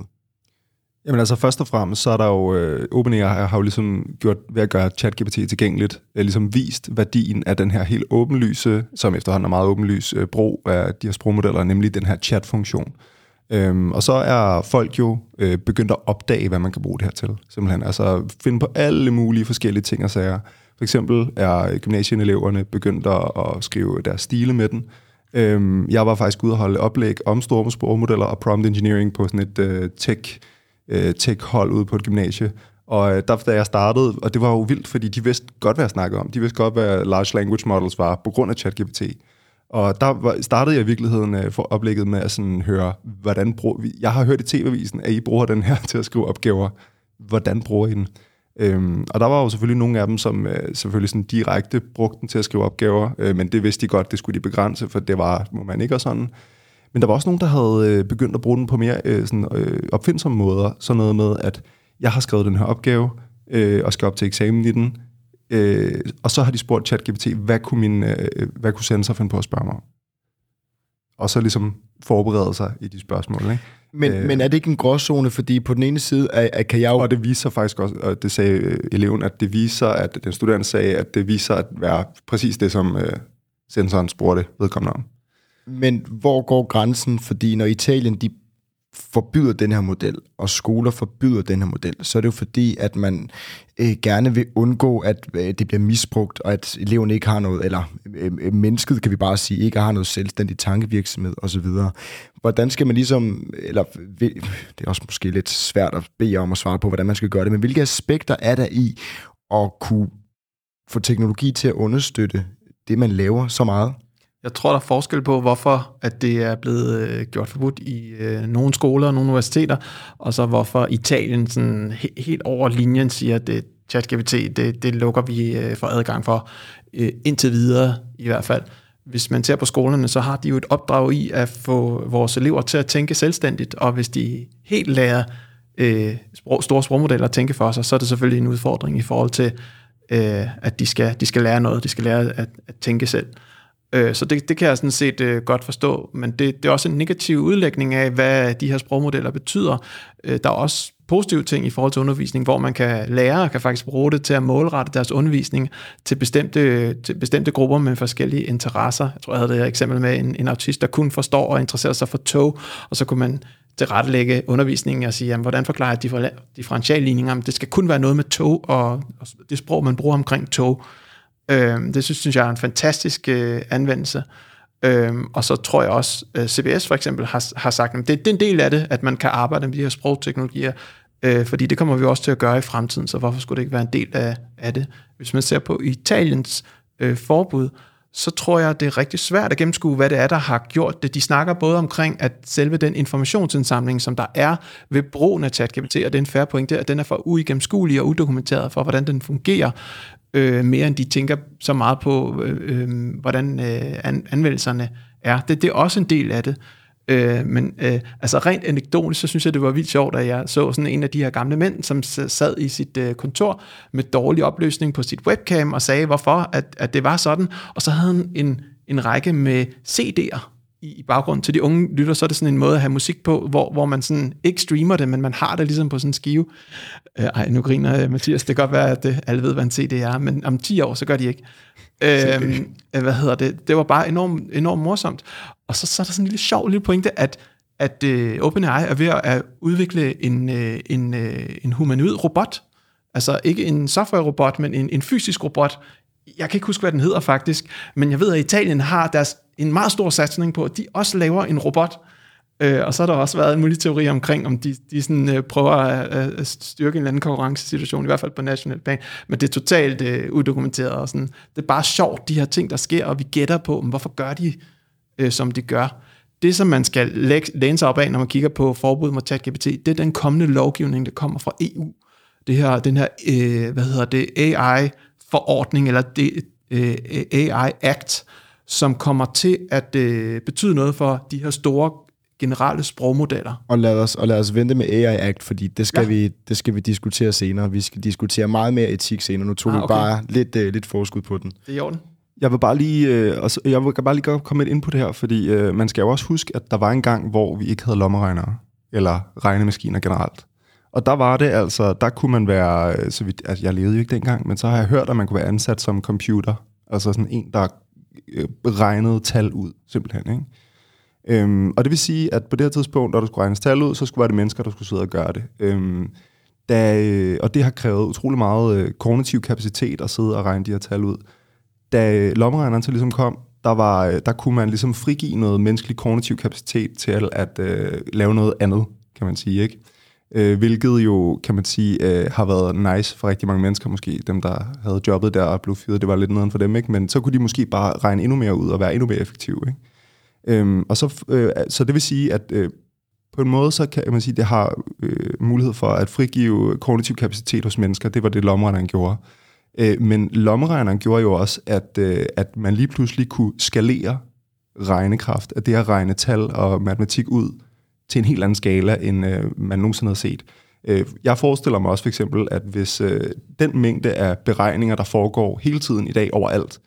[1.08, 4.38] Jamen altså først og fremmest, så er der jo, øh, OpenAI har jo ligesom gjort,
[4.50, 9.16] ved at gøre ChatGPT tilgængeligt, øh, ligesom vist værdien af den her helt åbenlyse, som
[9.16, 12.94] efterhånden er meget åbenlys, øh, brug af de her sprogmodeller, nemlig den her chat-funktion.
[13.50, 17.06] Øhm, og så er folk jo øh, begyndt at opdage, hvad man kan bruge det
[17.06, 17.30] her til.
[17.50, 20.40] Simpelthen altså finde på alle mulige forskellige ting og sager.
[20.78, 24.84] For eksempel er gymnasieeleverne begyndt at, at skrive deres stile med den.
[25.34, 29.28] Øhm, jeg var faktisk ude og holde oplæg om store sprogmodeller og prompt engineering på
[29.28, 30.40] sådan et øh, tech,
[30.90, 32.52] øh, tech-hold ude på et gymnasie.
[32.88, 35.78] Og øh, der, da jeg startede, og det var jo vildt, fordi de vidste godt,
[35.78, 36.32] hvad jeg snakkede om.
[36.32, 39.02] De vidste godt, hvad large language models var, på grund af ChatGPT.
[39.70, 43.54] Og der var, startede jeg i virkeligheden øh, for oplægget med at sådan høre, hvordan
[43.54, 43.92] bruger vi...
[44.00, 46.70] Jeg har hørt i TV-avisen, at I bruger den her til at skrive opgaver.
[47.20, 48.08] Hvordan bruger I den?
[48.60, 52.18] Øhm, og der var jo selvfølgelig nogle af dem, som øh, selvfølgelig sådan direkte brugte
[52.20, 54.90] den til at skrive opgaver, øh, men det vidste de godt, det skulle de begrænse,
[54.90, 56.30] for det var, må man ikke og sådan.
[56.98, 59.28] Men der var også nogen, der havde øh, begyndt at bruge den på mere øh,
[59.28, 60.72] sådan, øh, opfindsomme måder.
[60.80, 61.62] Sådan noget med, at
[62.00, 63.10] jeg har skrevet den her opgave,
[63.52, 64.98] øh, og skal op til eksamen i den,
[65.50, 69.30] øh, og så har de spurgt ChatGPT, hvad kunne, min, øh, hvad kunne sensor finde
[69.30, 69.82] på at spørge mig om?
[71.20, 73.64] Og så ligesom forberede sig i de spørgsmål, ikke?
[73.94, 76.64] Men, øh, men er det ikke en gråzone, fordi på den ene side er, er,
[76.64, 76.98] kan jeg jo...
[76.98, 80.34] Og det viser faktisk også, og det sagde øh, eleven, at det viser, at den
[80.34, 83.12] studerende sagde, at det viser at være præcis det, som øh,
[83.70, 85.04] sensoren spurgte vedkommende om.
[85.68, 87.20] Men hvor går grænsen?
[87.20, 88.30] Fordi når Italien de
[88.94, 92.78] forbyder den her model, og skoler forbyder den her model, så er det jo fordi,
[92.80, 93.30] at man
[93.80, 97.66] øh, gerne vil undgå, at øh, det bliver misbrugt, og at eleven ikke har noget,
[97.66, 101.66] eller øh, øh, mennesket, kan vi bare sige, ikke har noget selvstændig tankevirksomhed osv.
[102.42, 103.84] Hvordan skal man ligesom, eller
[104.20, 107.30] det er også måske lidt svært at bede om at svare på, hvordan man skal
[107.30, 108.98] gøre det, men hvilke aspekter er der i
[109.52, 110.10] at kunne
[110.90, 112.46] få teknologi til at understøtte
[112.88, 113.94] det, man laver så meget?
[114.48, 118.10] Jeg tror, der er forskel på, hvorfor at det er blevet øh, gjort forbudt i
[118.10, 119.76] øh, nogle skoler og nogle universiteter,
[120.18, 124.96] og så hvorfor Italien sådan he- helt over linjen siger, at det, ChatGPT, det, det
[124.96, 126.50] lukker vi øh, for adgang for,
[126.94, 128.62] øh, indtil videre i hvert fald.
[129.06, 132.38] Hvis man ser på skolerne, så har de jo et opdrag i at få vores
[132.38, 135.24] elever til at tænke selvstændigt, og hvis de helt lærer
[135.78, 139.02] øh, sprog, store sprogmodeller at tænke for sig, så er det selvfølgelig en udfordring i
[139.02, 139.52] forhold til,
[140.12, 143.26] øh, at de skal, de skal lære noget, de skal lære at, at tænke selv.
[143.94, 146.74] Øh, så det, det kan jeg sådan set øh, godt forstå, men det, det er
[146.74, 149.78] også en negativ udlægning af, hvad de her sprogmodeller betyder.
[150.24, 153.62] Øh, der er også positive ting i forhold til undervisning, hvor man kan lære kan
[153.62, 155.70] faktisk bruge det til at målrette deres undervisning
[156.06, 159.10] til bestemte, til bestemte grupper med forskellige interesser.
[159.14, 161.60] Jeg tror, jeg havde det her eksempel med en, en autist, der kun forstår og
[161.60, 163.44] interesserer sig for tog, og så kunne man
[163.78, 167.36] tilrettelægge undervisningen og sige, jamen, hvordan forklarer jeg differentialligninger?
[167.36, 170.82] Det skal kun være noget med tog og, og det sprog, man bruger omkring tog.
[171.52, 174.24] Øh, det synes, synes jeg er en fantastisk øh, anvendelse.
[174.86, 178.26] Øh, og så tror jeg også, øh, CBS for eksempel har, har sagt, at det,
[178.26, 180.72] det er en del af det, at man kan arbejde med de her sprogteknologier,
[181.24, 183.62] øh, fordi det kommer vi også til at gøre i fremtiden, så hvorfor skulle det
[183.62, 184.88] ikke være en del af, af det?
[185.18, 186.64] Hvis man ser på Italiens
[187.00, 187.70] øh, forbud,
[188.14, 191.04] så tror jeg, det er rigtig svært at gennemskue, hvad det er, der har gjort
[191.04, 191.14] det.
[191.14, 194.56] De snakker både omkring, at selve den informationsindsamling, som der er
[194.90, 198.08] ved brugen af ChatGPT, og den færre point der, at den er for uigennemskuelig og
[198.08, 199.72] udokumenteret for, hvordan den fungerer
[200.34, 202.90] øh, mere end de tænker så meget på, øh, øh,
[203.22, 204.90] hvordan øh, an, anvendelserne
[205.22, 205.40] er.
[205.40, 206.56] Det, det er også en del af det.
[207.08, 210.44] Øh, men øh, altså rent anekdotisk, så synes jeg, det var vildt sjovt, at jeg
[210.46, 213.62] så sådan en af de her gamle mænd, som sad i sit øh, kontor
[213.92, 217.48] med dårlig opløsning på sit webcam og sagde, hvorfor at, at det var sådan.
[217.76, 220.57] Og så havde han en, en række med CD'er
[220.98, 223.24] i, baggrunden til de unge lytter, så er det sådan en måde at have musik
[223.24, 226.10] på, hvor, hvor man sådan ikke streamer det, men man har det ligesom på sådan
[226.10, 226.46] en skive.
[227.20, 228.44] Øh, ej, nu griner uh, Mathias.
[228.44, 230.82] Det kan godt være, at det, alle ved, hvad en CD er, men om 10
[230.82, 231.44] år, så gør de ikke.
[232.04, 233.68] Øh, hvad hedder det?
[233.68, 235.24] Det var bare enormt, enormt morsomt.
[235.68, 237.40] Og så, så er der sådan en lille sjov lille pointe, at
[237.80, 242.62] at uh, OpenAI er ved at udvikle en, uh, en, uh, en humanoid robot,
[243.14, 245.80] altså ikke en software-robot, men en, en fysisk robot.
[246.38, 249.38] Jeg kan ikke huske, hvad den hedder faktisk, men jeg ved, at Italien har deres
[249.58, 252.00] en meget stor satsning på, at de også laver en robot.
[252.60, 255.30] Øh, og så har der også været en mulig teori omkring, om de, de sådan,
[255.30, 258.80] øh, prøver at, øh, at styrke en eller anden konkurrencesituation, i hvert fald på national
[258.80, 258.98] plan.
[259.28, 260.92] Men det er totalt øh, udokumenteret.
[260.92, 261.28] Og sådan.
[261.56, 264.10] Det er bare sjovt, de her ting, der sker, og vi gætter på, men hvorfor
[264.10, 264.54] gør de,
[265.18, 266.02] øh, som de gør.
[266.42, 267.12] Det, som man skal
[267.54, 270.48] læne sig op af, når man kigger på forbud mod ChatGPT, det er den kommende
[270.48, 271.94] lovgivning, der kommer fra EU.
[272.48, 276.96] Det her, den her, øh, hvad hedder det, AI-forordning, eller det, øh,
[277.32, 278.26] AI Act,
[278.68, 281.92] som kommer til at øh, betyde noget for de her store
[282.40, 283.64] generelle sprogmodeller.
[283.68, 286.08] Og lad os, og lad os vente med AI Act, fordi det skal, ja.
[286.08, 287.72] vi, det skal vi diskutere senere.
[287.72, 289.48] Vi skal diskutere meget mere etik senere.
[289.48, 289.94] Nu tog ah, okay.
[289.94, 291.52] vi bare lidt, uh, lidt forskud på den.
[291.66, 292.00] Det er i orden.
[292.42, 295.50] Jeg vil bare lige, øh, jeg vil bare lige komme ind på det her, fordi
[295.50, 298.00] øh, man skal jo også huske, at der var en gang, hvor vi ikke havde
[298.00, 298.56] lommeregnere,
[298.94, 300.46] eller regnemaskiner generelt.
[300.92, 303.94] Og der var det altså, der kunne man være, øh, så vidt, altså jeg levede
[303.94, 306.54] jo ikke dengang, men så har jeg hørt, at man kunne være ansat som computer.
[306.92, 307.70] Altså sådan en, der øh,
[308.34, 310.32] Øh, regnede tal ud, simpelthen.
[310.32, 311.44] Ikke?
[311.44, 313.84] Øhm, og det vil sige, at på det her tidspunkt, når der skulle regnes tal
[313.84, 315.44] ud, så skulle være det mennesker, der skulle sidde og gøre det.
[315.60, 316.10] Øhm,
[316.70, 320.66] da, øh, og det har krævet utrolig meget øh, kognitiv kapacitet at sidde og regne
[320.66, 321.18] de her tal ud.
[321.92, 325.62] Da øh, lommeregneren til ligesom kom, der var, øh, der kunne man ligesom frigive noget
[325.62, 329.80] menneskelig kognitiv kapacitet til at, at øh, lave noget andet, kan man sige, ikke?
[330.36, 334.20] Øh, hvilket jo, kan man sige, øh, har været nice for rigtig mange mennesker, måske
[334.28, 336.92] dem, der havde jobbet der og blev fyret, det var lidt nederen for dem, ikke?
[336.92, 339.60] Men så kunne de måske bare regne endnu mere ud og være endnu mere effektive,
[339.68, 339.80] ikke?
[340.48, 342.70] Øhm, og så, øh, så det vil sige, at øh,
[343.34, 346.78] på en måde, så kan man sige, at det har øh, mulighed for at frigive
[346.78, 348.10] kognitiv kapacitet hos mennesker.
[348.10, 349.16] Det var det, lommeregneren gjorde.
[349.80, 354.18] Øh, men lommeregneren gjorde jo også, at, øh, at man lige pludselig kunne skalere
[354.80, 357.52] regnekraft, at det at regne tal og matematik ud
[358.10, 360.44] til en helt anden skala, end øh, man nogensinde har set.
[360.88, 363.22] Øh, jeg forestiller mig også for eksempel, at hvis øh,
[363.60, 366.80] den mængde af beregninger, der foregår hele tiden i dag overalt,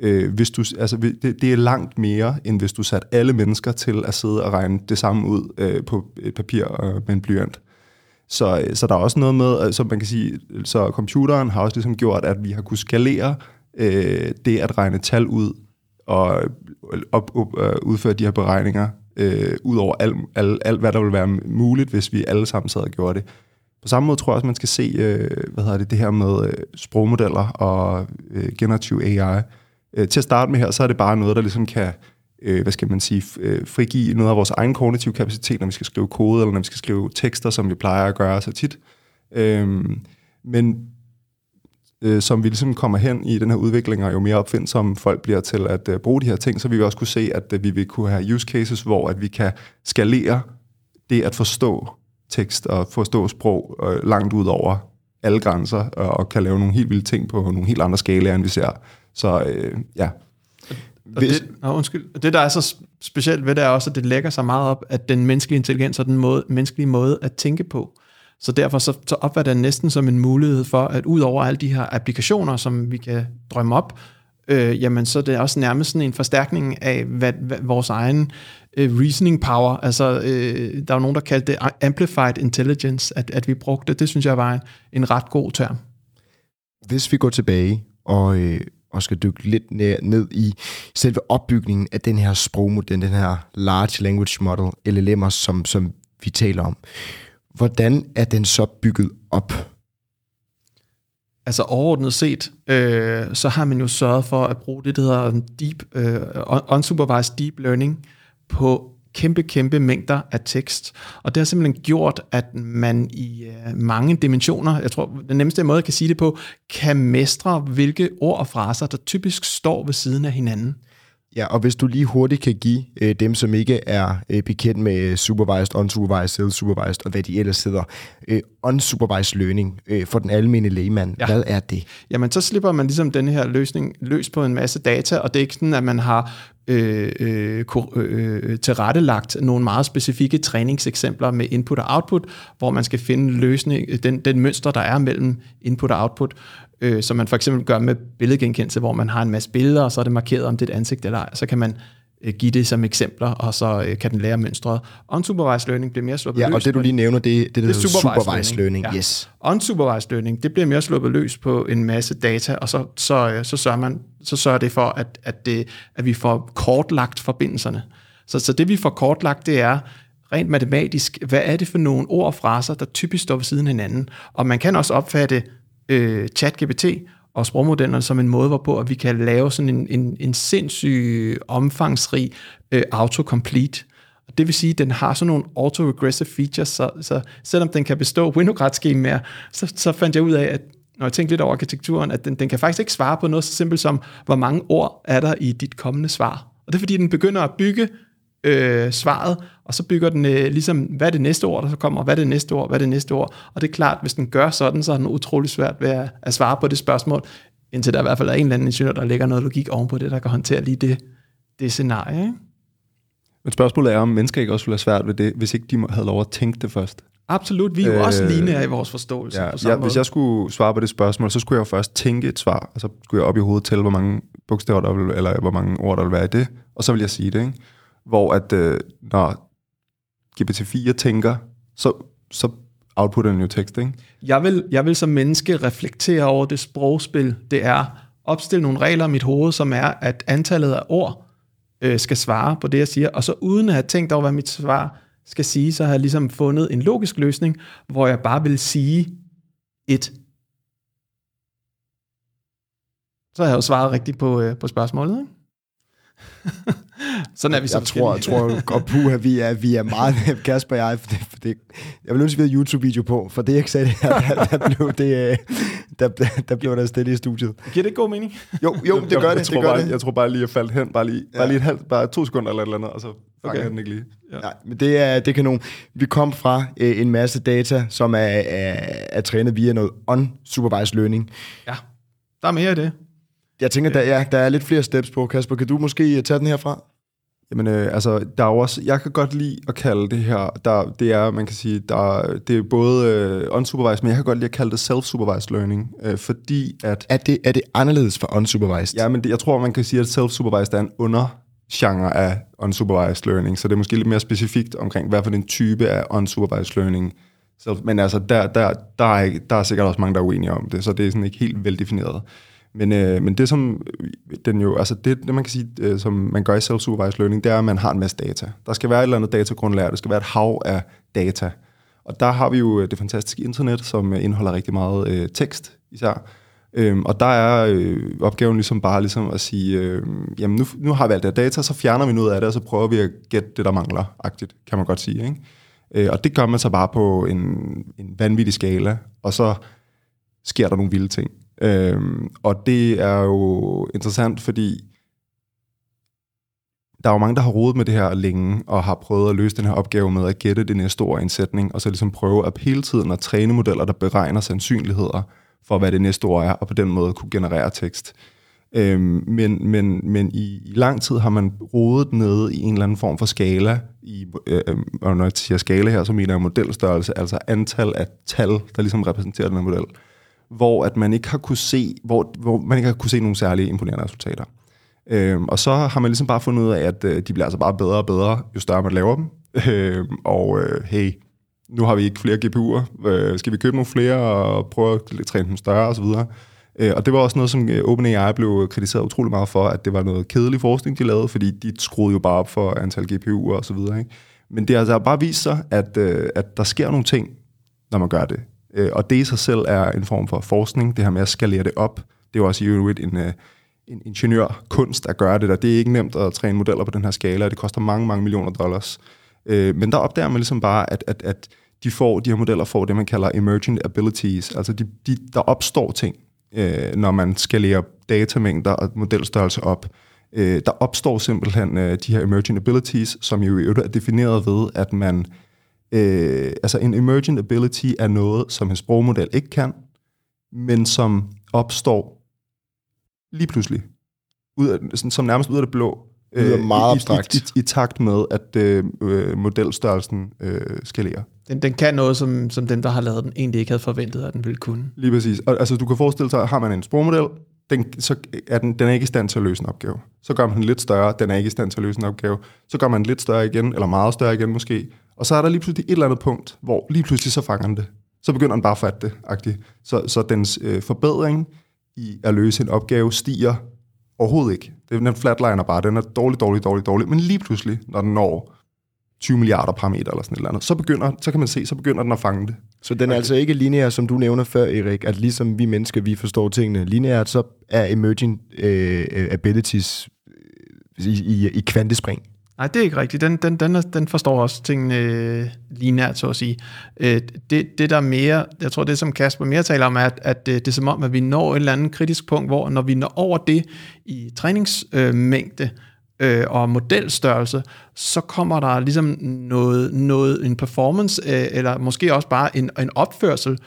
[0.00, 3.72] øh, hvis du, altså, det, det er langt mere, end hvis du satte alle mennesker
[3.72, 7.20] til at sidde og regne det samme ud øh, på et papir øh, med en
[7.20, 7.60] blyant.
[8.28, 11.50] Så, øh, så der er også noget med, øh, så man kan sige, så computeren
[11.50, 13.34] har også ligesom gjort, at vi har kunnet skalere
[13.78, 15.52] øh, det at regne tal ud
[16.06, 16.42] og
[17.12, 21.02] op, op, øh, udføre de her beregninger øh, ud over alt, alt, alt, hvad der
[21.02, 23.28] vil være muligt, hvis vi alle sammen sad og gjorde det.
[23.82, 26.10] På samme måde tror jeg også, man skal se øh, hvad hedder det, det her
[26.10, 29.42] med øh, sprogmodeller og øh, generativ AI.
[29.96, 31.92] Øh, til at starte med her, så er det bare noget, der ligesom kan
[32.42, 35.72] øh, hvad skal man sige, øh, frigive noget af vores egen kognitive kapacitet, når vi
[35.72, 38.52] skal skrive kode, eller når vi skal skrive tekster, som vi plejer at gøre så
[38.52, 38.78] tit.
[39.32, 39.84] Øh,
[40.44, 40.88] men
[42.02, 45.22] øh, som vi ligesom kommer hen i den her udvikling, og jo mere opfindsomme folk
[45.22, 47.52] bliver til at øh, bruge de her ting, så vil vi også kunne se, at
[47.52, 49.52] øh, vi vil kunne have use cases, hvor at vi kan
[49.84, 50.40] skalere
[51.10, 51.88] det at forstå
[52.30, 54.76] tekst og forstå sprog øh, langt ud over
[55.22, 58.34] alle grænser, og, og kan lave nogle helt vilde ting på nogle helt andre skalaer,
[58.34, 58.70] end vi ser.
[59.14, 60.08] Så øh, ja.
[61.16, 62.20] Og Hvis, det, oh, undskyld.
[62.20, 64.84] Det, der er så specielt ved det, er også, at det lægger sig meget op,
[64.88, 67.98] at den menneskelige intelligens og den måde, menneskelige måde at tænke på,
[68.40, 71.56] så derfor så, så opfatter jeg næsten som en mulighed for, at ud over alle
[71.56, 73.98] de her applikationer, som vi kan drømme op,
[74.48, 78.30] øh, jamen så er det også nærmest sådan en forstærkning af hvad, hvad, vores egen
[78.76, 79.76] øh, reasoning power.
[79.76, 84.00] Altså, øh, der var nogen, der kaldte det amplified intelligence, at, at vi brugte det.
[84.00, 84.60] Det synes jeg var en,
[84.92, 85.76] en ret god term.
[86.86, 88.60] Hvis vi går tilbage og, øh,
[88.92, 90.54] og skal dykke lidt ned, ned i
[90.94, 95.92] selve opbygningen af den her sprogmodel, den her large language model, LLM'er, som, som
[96.24, 96.76] vi taler om.
[97.56, 99.52] Hvordan er den så bygget op?
[101.46, 105.40] Altså overordnet set, øh, så har man jo sørget for at bruge det, der hedder
[105.60, 106.20] deep, øh,
[106.68, 108.06] unsupervised deep learning
[108.48, 110.92] på kæmpe, kæmpe mængder af tekst.
[111.22, 115.64] Og det har simpelthen gjort, at man i øh, mange dimensioner, jeg tror, den nemmeste
[115.64, 116.38] måde, jeg kan sige det på,
[116.70, 120.76] kan mestre, hvilke ord og fraser, der typisk står ved siden af hinanden.
[121.36, 124.80] Ja, og hvis du lige hurtigt kan give øh, dem, som ikke er øh, bekendt
[124.80, 127.82] med supervised, unsupervised, self-supervised og hvad de ellers hedder,
[128.28, 131.26] øh, unsupervised learning øh, for den almindelige lægemand, ja.
[131.26, 131.84] hvad er det?
[132.10, 135.40] Jamen, så slipper man ligesom den her løsning løs på en masse data, og det
[135.40, 136.32] er ikke sådan, at man har
[136.68, 137.64] Øh øh,
[137.96, 142.24] øh, øh, tilrettelagt nogle meget specifikke træningseksempler med input og output,
[142.58, 146.34] hvor man skal finde løsning, den, den mønster, der er mellem input og output
[146.80, 149.92] øh, som man for eksempel gør med billedgenkendelse, hvor man har en masse billeder, og
[149.92, 151.30] så er det markeret, om det er et ansigt eller ej.
[151.34, 151.76] Så kan man
[152.38, 154.80] give det som eksempler, og så øh, kan den lære mønstret.
[155.08, 156.50] Unsupervised learning bliver mere sluppet løs.
[156.50, 158.82] Ja, og det du lige nævner, det, det, det, det er supervised, supervised learning.
[158.82, 158.94] learning.
[158.94, 158.98] Ja.
[158.98, 159.30] Yes.
[159.44, 163.44] Unsupervised learning, det bliver mere sluppet løs på en masse data, og så, så, øh,
[163.44, 167.82] så, sørger, man, så sørger det for, at, at, det, at vi får kortlagt forbindelserne.
[168.26, 169.78] Så, så det vi får kortlagt, det er,
[170.32, 173.66] rent matematisk, hvad er det for nogle ord og fraser, der typisk står ved siden
[173.66, 174.08] af hinanden.
[174.32, 175.42] Og man kan også opfatte
[175.88, 176.84] øh, ChatGPT
[177.36, 181.38] og sprogmodellerne som en måde, hvorpå at vi kan lave sådan en, en, en sindssyg,
[181.48, 182.32] omfangsrig
[182.72, 183.84] øh, autocomplete.
[184.28, 187.84] Og det vil sige, at den har sådan nogle autoregressive features, så, så selvom den
[187.84, 189.18] kan bestå Winograd-skemaer,
[189.52, 190.60] så, så fandt jeg ud af, at
[190.98, 193.44] når jeg tænkte lidt over arkitekturen, at den, den kan faktisk ikke svare på noget
[193.44, 196.46] så simpelt som, hvor mange ord er der i dit kommende svar.
[196.66, 197.88] Og det er fordi, den begynder at bygge
[198.44, 201.76] øh, svaret, og så bygger den øh, ligesom, hvad er det næste ord, der så
[201.76, 203.34] kommer, hvad er det næste ord, hvad er det næste ord.
[203.54, 206.08] Og det er klart, hvis den gør sådan, så er den utrolig svært ved at,
[206.22, 207.22] at svare på det spørgsmål,
[207.72, 209.98] indtil der i hvert fald er en eller anden ingeniør, der lægger noget logik ovenpå
[209.98, 210.98] det, der kan håndtere lige det,
[211.58, 212.20] det scenarie.
[212.20, 212.34] Ikke?
[213.44, 215.86] Men spørgsmålet er, om mennesker ikke også ville have svært ved det, hvis ikke de
[215.90, 217.04] havde lov at tænke det først.
[217.28, 219.42] Absolut, vi er jo øh, også lineære i vores forståelse.
[219.42, 221.94] Ja, på ja, hvis jeg skulle svare på det spørgsmål, så skulle jeg jo først
[221.94, 224.92] tænke et svar, og så skulle jeg op i hovedet tælle, hvor mange bogstaver der
[224.92, 227.30] vil, eller hvor mange ord der vil være i det, og så vil jeg sige
[227.30, 227.40] det.
[227.40, 227.52] Ikke?
[228.06, 229.50] Hvor at øh, når
[230.40, 231.36] GPT-4 tænker,
[231.76, 231.92] så,
[232.30, 232.50] så
[232.96, 233.92] outputter den jo tekst, ikke?
[234.22, 239.04] Jeg vil, jeg vil som menneske reflektere over det sprogspil, det er opstille nogle regler
[239.04, 241.26] i mit hoved, som er, at antallet af ord
[241.80, 244.32] øh, skal svare på det, jeg siger, og så uden at have tænkt over, hvad
[244.32, 247.56] mit svar skal sige, så har jeg ligesom fundet en logisk løsning,
[247.88, 249.18] hvor jeg bare vil sige
[249.86, 250.12] et.
[253.34, 255.32] Så har jeg jo svaret rigtigt på, øh, på spørgsmålet, ikke?
[257.34, 260.14] Sådan er vi så jeg tror, jeg tror godt puha, vi er, vi er meget,
[260.44, 261.54] Kasper og jeg, for det, for det,
[262.04, 264.58] jeg vil ønske, vi havde YouTube-video på, for det jeg ikke sagde det her, der,
[264.58, 265.36] der, blev det, øh,
[265.98, 266.08] der,
[266.48, 267.52] der blev der stille i studiet.
[267.72, 268.34] Giver det ikke god mening?
[268.62, 269.90] Jo, jo, det gør jeg, det, jeg tror det gør bare, det.
[269.90, 271.38] Jeg tror bare lige, jeg faldt hen, bare lige, ja.
[271.38, 273.62] bare lige et halvt, bare to sekunder eller et eller andet, og så fanger Okay.
[273.62, 274.04] jeg den ikke lige.
[274.32, 274.38] Ja.
[274.38, 275.60] Nej, men det er, det er kanon.
[275.94, 278.74] Vi kom fra øh, en masse data, som er, er,
[279.12, 281.30] er trænet via noget unsupervised learning.
[281.68, 281.74] Ja,
[282.42, 282.92] der er mere i det.
[283.60, 285.26] Jeg tænker, der er, der er lidt flere steps på.
[285.26, 286.82] Kasper, kan du måske tage den herfra?
[287.50, 290.94] Jamen, øh, altså, der er også, jeg kan godt lide at kalde det her, der,
[290.98, 294.38] det er, man kan sige, der, det er både øh, unsupervised, men jeg kan godt
[294.38, 298.36] lide at kalde det self-supervised learning, øh, fordi at, Er det, er det anderledes for
[298.36, 298.98] unsupervised?
[298.98, 303.26] ja, men det, jeg tror, man kan sige, at self-supervised er en undergenre af unsupervised
[303.26, 306.76] learning, så det er måske lidt mere specifikt omkring, hvad for en type af unsupervised
[306.76, 307.12] learning.
[307.60, 310.52] Self, men altså, der, der, der, er, der er sikkert også mange, der er uenige
[310.52, 312.22] om det, så det er sådan ikke helt veldefineret.
[312.76, 315.98] Men, øh, men det som øh, den jo, altså det, det man kan sige, øh,
[315.98, 318.50] som man gør i self-supervised learning, det er, at man har en masse data.
[318.66, 320.82] Der skal være et eller andet datagrundlag, der skal være et hav af
[321.14, 321.50] data.
[322.04, 325.28] Og der har vi jo øh, det fantastiske internet, som øh, indeholder rigtig meget øh,
[325.28, 326.26] tekst især.
[326.72, 330.02] Øhm, og der er øh, opgaven ligesom bare ligesom at sige, øh,
[330.38, 332.52] jamen nu, nu har vi alt det data, så fjerner vi noget af det, og
[332.52, 335.24] så prøver vi at gætte det, der mangler, agtigt, kan man godt sige.
[335.24, 335.36] Ikke?
[335.94, 337.38] Øh, og det gør man så bare på en,
[337.98, 339.54] en vanvittig skala, og så
[340.44, 341.30] sker der nogle vilde ting.
[341.62, 344.80] Øhm, og det er jo interessant, fordi
[347.04, 349.36] der er jo mange, der har rodet med det her længe, og har prøvet at
[349.36, 351.88] løse den her opgave med at gætte det næste ord i en sætning, og så
[351.88, 355.22] ligesom prøve at hele tiden at træne modeller, der beregner sandsynligheder
[355.66, 358.12] for, hvad det næste ord er, og på den måde kunne generere tekst.
[358.72, 362.84] Øhm, men men, men i, i lang tid har man rodet nede i en eller
[362.84, 364.62] anden form for skala, i, øh,
[365.02, 368.82] og når jeg siger skala her, så mener jeg modelstørrelse, altså antal af tal, der
[368.82, 369.84] ligesom repræsenterer den her model
[370.50, 373.36] hvor at man ikke har kunne se, hvor, hvor man ikke har kunne se nogle
[373.36, 374.44] særlige imponerende resultater.
[375.10, 377.58] Øhm, og så har man ligesom bare fundet ud af, at øh, de bliver altså
[377.58, 379.24] bare bedre og bedre, jo større man laver dem.
[379.68, 381.12] Øhm, og øh, hey,
[381.68, 383.08] nu har vi ikke flere GPU'er.
[383.08, 386.04] Øh, skal vi købe nogle flere og prøve at træne dem større osv.?
[386.78, 389.84] Øh, og det var også noget, som øh, OpenAI blev kritiseret utrolig meget for, at
[389.84, 393.06] det var noget kedelig forskning, de lavede, fordi de skruede jo bare op for antal
[393.12, 393.98] GPU'er og så videre.
[393.98, 394.10] Ikke?
[394.50, 397.28] Men det har altså bare vist sig, at, øh, at der sker nogle ting,
[397.90, 398.40] når man gør det.
[398.76, 401.28] Øh, og det i sig selv er en form for forskning, det her med at
[401.28, 401.96] skalere det op.
[401.96, 403.32] Det er jo også i øvrigt en, øh,
[403.88, 405.56] en ingeniørkunst at gøre det der.
[405.56, 408.06] Det er ikke nemt at træne modeller på den her skala, og det koster mange,
[408.06, 408.98] mange millioner dollars.
[409.46, 411.48] Øh, men der opdager man ligesom bare, at, at, at
[411.84, 414.56] de, får, de her modeller får det, man kalder emergent abilities.
[414.56, 416.16] Altså de, de, der opstår ting,
[416.54, 419.86] øh, når man skalerer datamængder og modelstørrelse op.
[420.32, 424.92] Øh, der opstår simpelthen øh, de her emergent abilities, som jo er defineret ved, at
[424.92, 425.26] man
[425.92, 429.72] Øh, altså en emergent ability er noget, som en sprogmodel ikke kan,
[430.52, 432.22] men som opstår
[433.32, 433.82] lige pludselig,
[434.56, 435.98] ud af, sådan, som nærmest ud af det blå.
[436.36, 437.34] lyder meget i, abstrakt.
[437.34, 441.22] I, i, I takt med, at øh, øh, modelstørrelsen øh, skalerer.
[441.48, 444.22] Den, den kan noget, som, som dem, der har lavet den, egentlig ikke havde forventet,
[444.22, 444.90] at den ville kunne.
[444.96, 445.40] Lige præcis.
[445.46, 447.28] Og, altså, du kan forestille dig, har man en sprogmodel,
[447.70, 448.14] den, så
[448.46, 449.98] er den, den er ikke i stand til at løse en opgave.
[450.22, 452.04] Så gør man den lidt større, den er ikke i stand til at løse en
[452.04, 452.38] opgave.
[452.68, 454.88] Så gør man den lidt større igen, eller meget større igen måske.
[455.16, 457.66] Og så er der lige pludselig et eller andet punkt, hvor lige pludselig så fanger
[457.66, 457.86] den det.
[458.22, 459.58] Så begynder den bare at fatte det, agtigt.
[459.84, 461.46] Så, så dens øh, forbedring
[461.96, 463.54] i at løse en opgave stiger
[464.18, 464.72] overhovedet ikke.
[464.88, 467.08] Det, den flatliner bare, den er dårlig, dårlig, dårlig, dårlig.
[467.08, 468.52] Men lige pludselig, når den når
[469.20, 471.74] 20 milliarder parametre eller sådan et eller andet, så, begynder, så kan man se, så
[471.74, 472.54] begynder den at fange det.
[472.82, 476.00] Så den er altså ikke lineær, som du nævner før, Erik, at ligesom vi mennesker,
[476.00, 480.08] vi forstår tingene lineært, så er emerging øh, øh, abilities
[480.98, 482.22] i, i, i kvantespring.
[482.58, 483.20] Nej, det er ikke rigtigt.
[483.20, 486.56] Den, den, den, den forstår også tingene øh, lineært, så at sige.
[487.00, 490.20] Øh, det, det der mere, jeg tror det som Kasper mere taler om, er, at,
[490.22, 492.68] at det, det er som om, at vi når et eller andet kritisk punkt, hvor
[492.68, 493.64] når vi når over det
[494.06, 495.70] i træningsmængde
[496.20, 497.62] øh, og modelstørrelse,
[497.94, 502.90] så kommer der ligesom noget, noget en performance, øh, eller måske også bare en, en
[502.94, 503.58] opførsel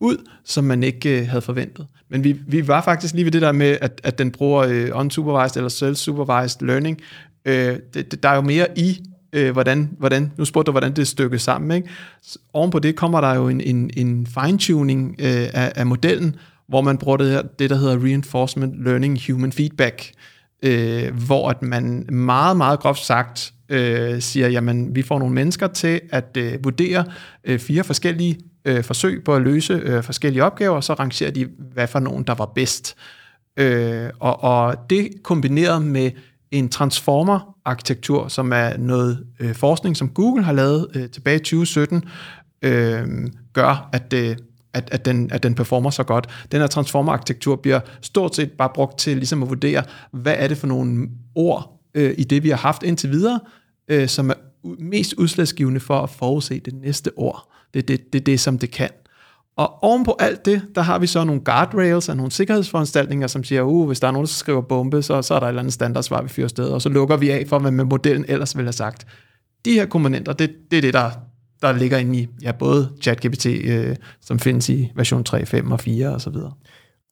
[0.00, 1.86] ud, som man ikke øh, havde forventet.
[2.10, 4.90] Men vi, vi var faktisk lige ved det der med, at, at den bruger øh,
[4.94, 7.00] unsupervised eller self-supervised learning.
[7.48, 9.00] Øh, det, der er jo mere i,
[9.32, 11.70] øh, hvordan, hvordan, nu spurgte du, hvordan det er stykket sammen.
[11.70, 11.88] Ikke?
[12.22, 16.36] Så oven på det kommer der jo en, en, en fine-tuning øh, af, af modellen,
[16.68, 20.12] hvor man bruger det, her, det, der hedder Reinforcement Learning Human Feedback,
[20.62, 25.66] øh, hvor at man meget, meget groft sagt øh, siger, jamen vi får nogle mennesker
[25.66, 27.04] til at øh, vurdere
[27.44, 31.48] øh, fire forskellige øh, forsøg på at løse øh, forskellige opgaver, og så rangerer de,
[31.72, 32.96] hvad for nogen, der var bedst.
[33.56, 36.10] Øh, og, og det kombineret med
[36.50, 42.04] en transformer-arkitektur, som er noget øh, forskning, som Google har lavet øh, tilbage i 2017,
[42.62, 43.06] øh,
[43.52, 44.36] gør, at, øh,
[44.72, 46.46] at, at, den, at den performer så godt.
[46.52, 49.82] Den her transformer-arkitektur bliver stort set bare brugt til ligesom at vurdere,
[50.12, 53.40] hvad er det for nogle ord, øh, i det, vi har haft indtil videre,
[53.88, 54.34] øh, som er
[54.78, 57.54] mest udslagsgivende for at forudse det næste år.
[57.74, 58.90] Det er det, det, det, som det kan.
[59.58, 63.62] Og ovenpå alt det, der har vi så nogle guardrails og nogle sikkerhedsforanstaltninger, som siger,
[63.62, 65.72] uh, hvis der er nogen, der skriver bombe, så, så er der et eller andet
[65.72, 68.66] standardsvar, vi fyrer sted, og så lukker vi af for, hvad med modellen ellers ville
[68.66, 69.06] have sagt.
[69.64, 71.10] De her komponenter, det, det er det, der,
[71.62, 75.80] der ligger inde i ja, både ChatGPT, øh, som findes i version 3, 5 og
[75.80, 76.52] 4 og så videre.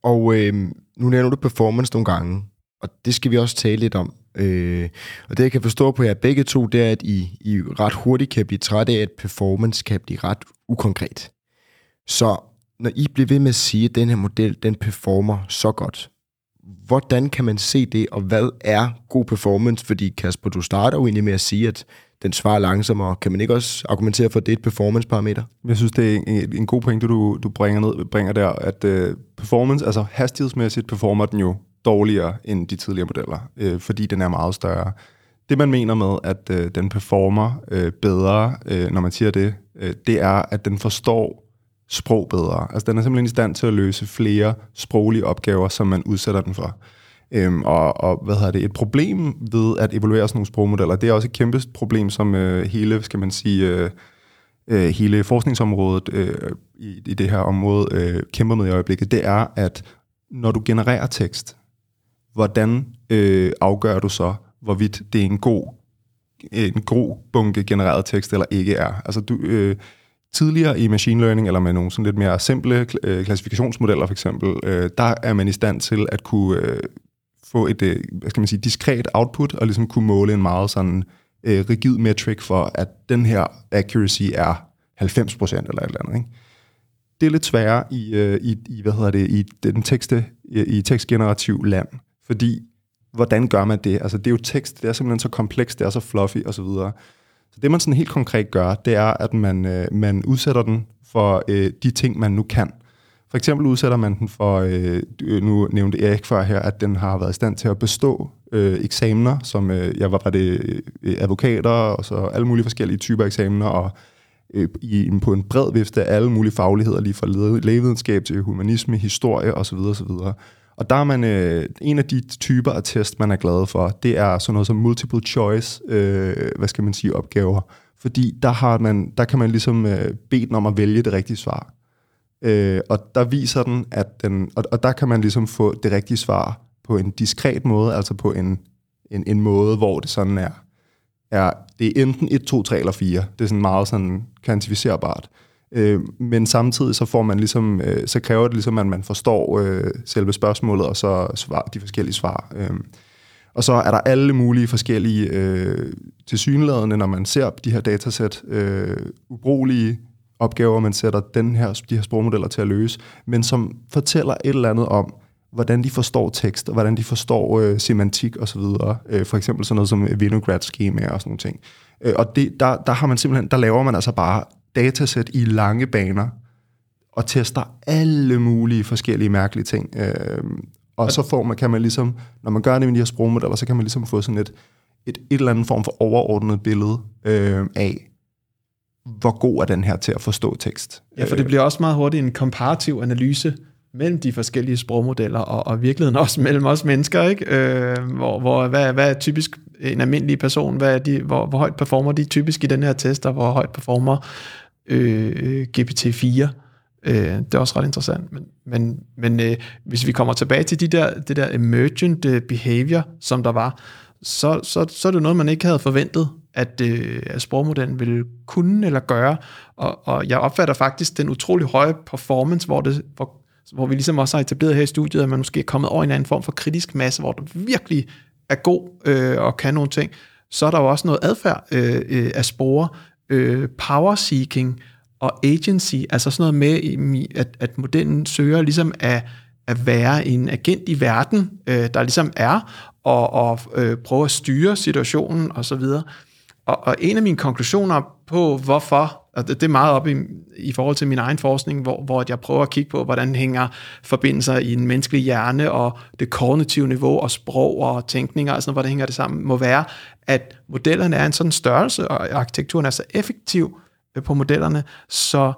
[0.05, 0.55] Og øh,
[0.97, 2.44] nu nævner du performance nogle gange,
[2.82, 4.12] og det skal vi også tale lidt om.
[4.36, 4.88] Øh,
[5.28, 7.92] og det, jeg kan forstå på jer begge to, det er, at I, I ret
[7.92, 11.30] hurtigt kan blive trætte af, at performance kan blive ret ukonkret.
[12.09, 12.36] Så
[12.80, 16.11] når I bliver ved med at sige, at den her model, den performer så godt,
[16.86, 19.86] hvordan kan man se det, og hvad er god performance?
[19.86, 21.84] Fordi Kasper, du starter jo egentlig med at sige, at
[22.22, 23.16] den svarer langsommere.
[23.16, 25.42] Kan man ikke også argumentere for, at det er et performance-parameter?
[25.68, 28.84] Jeg synes, det er en, en god pointe, du, du bringer, ned, bringer der, at
[28.84, 34.22] uh, performance, altså hastighedsmæssigt performer den jo dårligere end de tidligere modeller, øh, fordi den
[34.22, 34.92] er meget større.
[35.48, 39.54] Det man mener med, at øh, den performer øh, bedre, øh, når man siger det,
[39.76, 41.45] øh, det er, at den forstår
[41.89, 42.66] sprog bedre.
[42.72, 46.41] Altså den er simpelthen i stand til at løse flere sproglige opgaver, som man udsætter
[46.41, 46.76] den for.
[47.30, 51.09] Øhm, og, og hvad hedder det, et problem ved at evaluere sådan nogle sprogmodeller, det
[51.09, 53.91] er også et kæmpe problem, som øh, hele, skal man sige, øh,
[54.68, 59.26] øh, hele forskningsområdet øh, i, i det her område øh, kæmper med i øjeblikket, det
[59.26, 59.84] er, at
[60.30, 61.57] når du genererer tekst,
[62.32, 65.74] hvordan øh, afgør du så, hvorvidt det er en god,
[66.53, 68.93] en god bunke genereret tekst eller ikke er?
[69.05, 69.76] Altså du, øh,
[70.37, 74.57] tidligere i machine learning, eller med nogle sådan lidt mere simple øh, klassifikationsmodeller for eksempel,
[74.62, 76.82] øh, der er man i stand til at kunne øh,
[77.45, 80.70] få et, øh, hvad skal man sige, diskret output, og ligesom kunne måle en meget
[80.70, 81.05] sådan
[81.45, 84.55] øh, rigid metric for, at den her accuracy er
[85.03, 86.16] 90% eller et eller andet.
[86.16, 86.28] Ikke?
[87.20, 90.62] Det er lidt sværere i, øh, i, i, hvad hedder det, i den tekste, i,
[90.62, 91.89] i tekstgenerativ land,
[92.26, 92.61] fordi
[93.12, 93.99] hvordan gør man det?
[94.03, 96.53] Altså det er jo tekst, det er simpelthen så komplekst, det er så fluffy osv.
[96.53, 96.93] Så, videre
[97.57, 100.86] så det man sådan helt konkret gør, det er, at man, øh, man udsætter den
[101.12, 102.70] for øh, de ting, man nu kan.
[103.30, 106.96] For eksempel udsætter man den for, øh, øh nu nævnte Erik før her, at den
[106.96, 110.82] har været i stand til at bestå øh, eksamener, som øh, jeg var, var det
[111.02, 113.90] øh, advokater, og så alle mulige forskellige typer eksamener, og
[114.54, 117.26] øh, i, på en bred vifte af alle mulige fagligheder, lige fra
[117.62, 119.78] lægevidenskab til humanisme, historie osv.
[119.78, 120.11] osv.
[120.76, 123.88] Og der er man, øh, en af de typer af test, man er glad for,
[123.88, 127.60] det er sådan noget som multiple choice, øh, hvad skal man sige, opgaver.
[127.98, 131.12] Fordi der, har man, der kan man ligesom øh, bede den om at vælge det
[131.12, 131.74] rigtige svar.
[132.42, 135.92] Øh, og der viser den, at den, og, og der kan man ligesom få det
[135.92, 138.58] rigtige svar på en diskret måde, altså på en,
[139.10, 140.50] en, en måde, hvor det sådan er,
[141.30, 143.24] er, det er enten 1, 2, 3 eller 4.
[143.38, 145.28] Det er sådan meget sådan kvantificerbart.
[145.32, 145.45] Øh,
[145.76, 149.58] Øh, men samtidig så får man ligesom, øh, så kræver det ligesom, at man forstår
[149.58, 152.48] øh, selve spørgsmålet, og så svar, de forskellige svar.
[152.56, 152.70] Øh.
[153.54, 155.92] Og så er der alle mulige forskellige øh,
[156.26, 158.96] tilsyneladende, når man ser de her datasæt, øh,
[159.28, 160.00] ubrugelige
[160.38, 164.48] opgaver, man sætter den her, de her sprogmodeller til at løse, men som fortæller et
[164.48, 165.14] eller andet om,
[165.52, 168.60] hvordan de forstår tekst, og hvordan de forstår øh, semantik osv.
[169.08, 171.60] Øh, for eksempel sådan noget som Vinograd-skema og sådan nogle ting.
[172.00, 174.44] Øh, og det, der, der har man simpelthen, der laver man altså bare
[174.76, 176.28] datasæt i lange baner,
[177.12, 179.94] og tester alle mulige forskellige mærkelige ting.
[179.96, 180.44] Øh,
[180.96, 183.56] og så får man, kan man ligesom, når man gør det med de her sprogmodeller,
[183.56, 184.52] så kan man ligesom få sådan et,
[185.06, 188.10] et, et eller andet form for overordnet billede øh, af,
[189.18, 191.02] hvor god er den her til at forstå tekst.
[191.18, 193.56] Ja, for det bliver også meget hurtigt en komparativ analyse
[193.94, 197.44] mellem de forskellige sprogmodeller, og, og virkeligheden også mellem os mennesker, ikke?
[197.48, 201.58] Øh, hvor, hvor, hvad, hvad er typisk en almindelig person, hvad er de, hvor, hvor
[201.58, 204.26] højt performer de typisk i den her test, og hvor højt performer
[204.89, 206.49] øh, GPT-4.
[207.07, 208.32] Øh, det er også ret interessant.
[208.32, 212.43] Men, men, men øh, hvis vi kommer tilbage til de der, det der emergent øh,
[212.43, 213.80] behavior, som der var,
[214.22, 218.24] så, så, så er det noget, man ikke havde forventet, at, øh, at sprogmodellen ville
[218.47, 219.37] kunne eller gøre.
[219.76, 224.18] Og, og jeg opfatter faktisk den utrolig høje performance, hvor, det, hvor, hvor vi ligesom
[224.18, 226.43] også har etableret her i studiet, at man måske er kommet over en anden form
[226.43, 228.09] for kritisk masse, hvor det virkelig
[228.49, 230.11] er god øh, og kan nogle ting.
[230.51, 232.89] Så er der jo også noget adfærd øh, øh, af spore,
[233.28, 234.80] øh, power seeking
[235.20, 239.24] og agency, altså sådan noget med, at, at modellen søger ligesom at,
[239.66, 242.60] at være en agent i verden, øh, der ligesom er,
[243.04, 245.82] og, og øh, prøve at styre situationen osv.
[246.66, 250.14] Og, og en af mine konklusioner på, hvorfor, og det, det er meget op i,
[250.57, 253.68] i forhold til min egen forskning, hvor, hvor jeg prøver at kigge på, hvordan hænger
[254.03, 258.72] forbindelser i en menneskelig hjerne og det kognitive niveau og sprog og tænkninger og sådan
[258.72, 259.84] hvordan hænger det sammen, må være,
[260.22, 263.78] at modellerne er en sådan størrelse, og arkitekturen er så effektiv
[264.16, 265.53] øh, på modellerne, så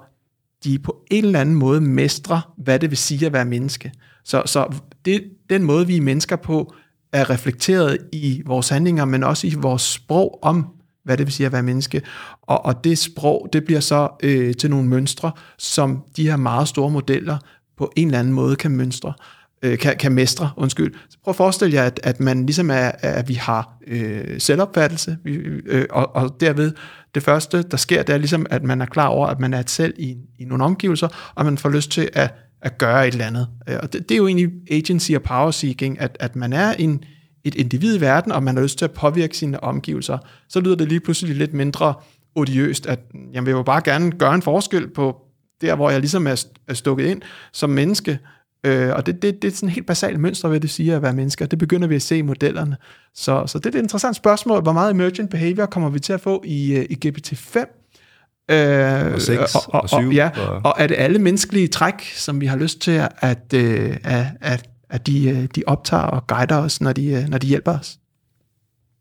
[0.63, 3.91] de på en eller anden måde mestrer, hvad det vil sige at være menneske.
[4.25, 4.75] Så, så
[5.05, 6.73] det, den måde, vi er mennesker på,
[7.13, 10.67] er reflekteret i vores handlinger, men også i vores sprog om,
[11.09, 12.01] hvad det vil sige at være menneske.
[12.41, 16.67] Og, og det sprog, det bliver så øh, til nogle mønstre, som de her meget
[16.67, 17.37] store modeller
[17.77, 19.13] på en eller anden måde kan mønstre
[19.61, 20.93] øh, kan, kan mestre, undskyld.
[21.09, 25.17] Så prøv at forestille jer, at, at man ligesom er, at vi har øh, selvopfattelse,
[25.23, 25.31] vi,
[25.65, 26.71] øh, og, og derved
[27.15, 29.59] det første, der sker, det er ligesom, at man er klar over, at man er
[29.59, 33.11] et selv i, i nogle omgivelser, og man får lyst til at, at gøre et
[33.11, 33.47] eller andet.
[33.69, 36.71] Øh, og det, det er jo egentlig agency og power seeking, at, at man er
[36.71, 37.03] en,
[37.43, 40.17] et individ i verden, og man har lyst til at påvirke sine omgivelser.
[40.49, 41.93] Så lyder det lige pludselig lidt mindre
[42.35, 42.99] odiøst, at
[43.33, 45.21] jeg vil bare gerne gøre en forskel på
[45.61, 47.21] der, hvor jeg ligesom er, er stukket ind
[47.53, 48.19] som menneske,
[48.65, 51.01] Øh, og det, det, det er sådan et helt basalt mønster, hvad det siger at
[51.01, 51.45] være mennesker.
[51.45, 52.77] Det begynder vi at se i modellerne.
[53.15, 54.61] Så, så det er et interessant spørgsmål.
[54.61, 57.59] Hvor meget emergent behavior kommer vi til at få i, øh, i GPT-5?
[58.51, 59.95] Øh, og 6 og, og, og 7.
[59.97, 63.53] Og, ja, og, og er det alle menneskelige træk, som vi har lyst til, at,
[63.53, 67.37] øh, at, at, at de, øh, de optager og guider os, når de, øh, når
[67.37, 67.99] de hjælper os?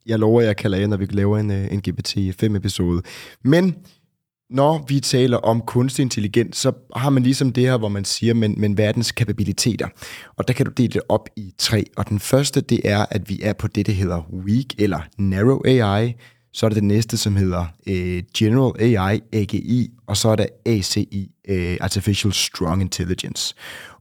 [0.07, 3.03] Jeg lover, at jeg kalder jer, når vi laver en, øh, en GPT-5-episode.
[3.45, 3.75] Men
[4.51, 8.35] når vi taler om kunstig intelligens, så har man ligesom det her, hvor man siger,
[8.35, 9.89] men, men verdens kapabiliteter.
[10.37, 11.85] Og der kan du dele det op i tre.
[11.97, 15.61] Og den første, det er, at vi er på det, der hedder weak eller narrow
[15.65, 16.15] AI.
[16.53, 20.47] Så er det det næste, som hedder øh, General AI, AGI, og så er der
[20.67, 23.55] ACI, øh, Artificial Strong Intelligence.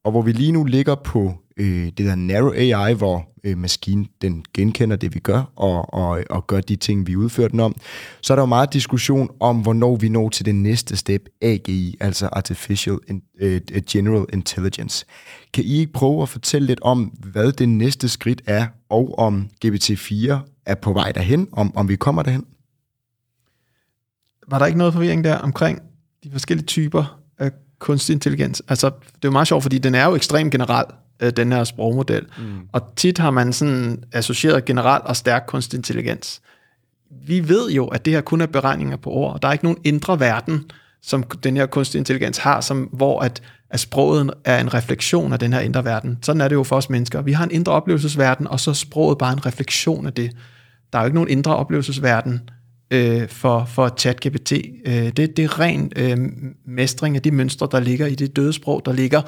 [0.04, 4.08] Og hvor vi lige nu ligger på øh, det der narrow AI, hvor øh, maskinen
[4.22, 7.76] den genkender det, vi gør, og, og, og gør de ting, vi udfører den om,
[8.22, 11.98] så er der jo meget diskussion om, hvornår vi når til det næste step, AGI,
[12.00, 15.06] altså Artificial in, øh, General Intelligence.
[15.54, 19.50] Kan I ikke prøve at fortælle lidt om, hvad det næste skridt er, og om
[19.66, 20.34] GPT-4
[20.66, 22.46] er på vej derhen, om, om vi kommer derhen?
[24.48, 25.82] Var der ikke noget forvirring der omkring
[26.24, 28.62] de forskellige typer af kunstig intelligens?
[28.68, 30.86] Altså, det er jo meget sjovt, fordi den er jo ekstremt generel
[31.20, 32.26] øh, den her sprogmodel.
[32.38, 32.60] Mm.
[32.72, 36.42] Og tit har man sådan associeret generelt og stærk kunstig intelligens.
[37.28, 39.42] Vi ved jo, at det her kun er beregninger på ord.
[39.42, 43.42] Der er ikke nogen indre verden, som den her kunstig intelligens har, som, hvor at,
[43.70, 46.18] at sproget er en refleksion af den her indre verden.
[46.22, 47.22] Sådan er det jo for os mennesker.
[47.22, 50.32] Vi har en indre oplevelsesverden, og så er sproget bare en refleksion af det.
[50.94, 52.50] Der er jo ikke nogen indre oplevelsesverden
[52.92, 54.52] øh, for, for ChatGPT.
[54.86, 56.18] Øh, det, det er ren øh,
[56.66, 59.22] mestring af de mønstre, der ligger i det døde sprog, der ligger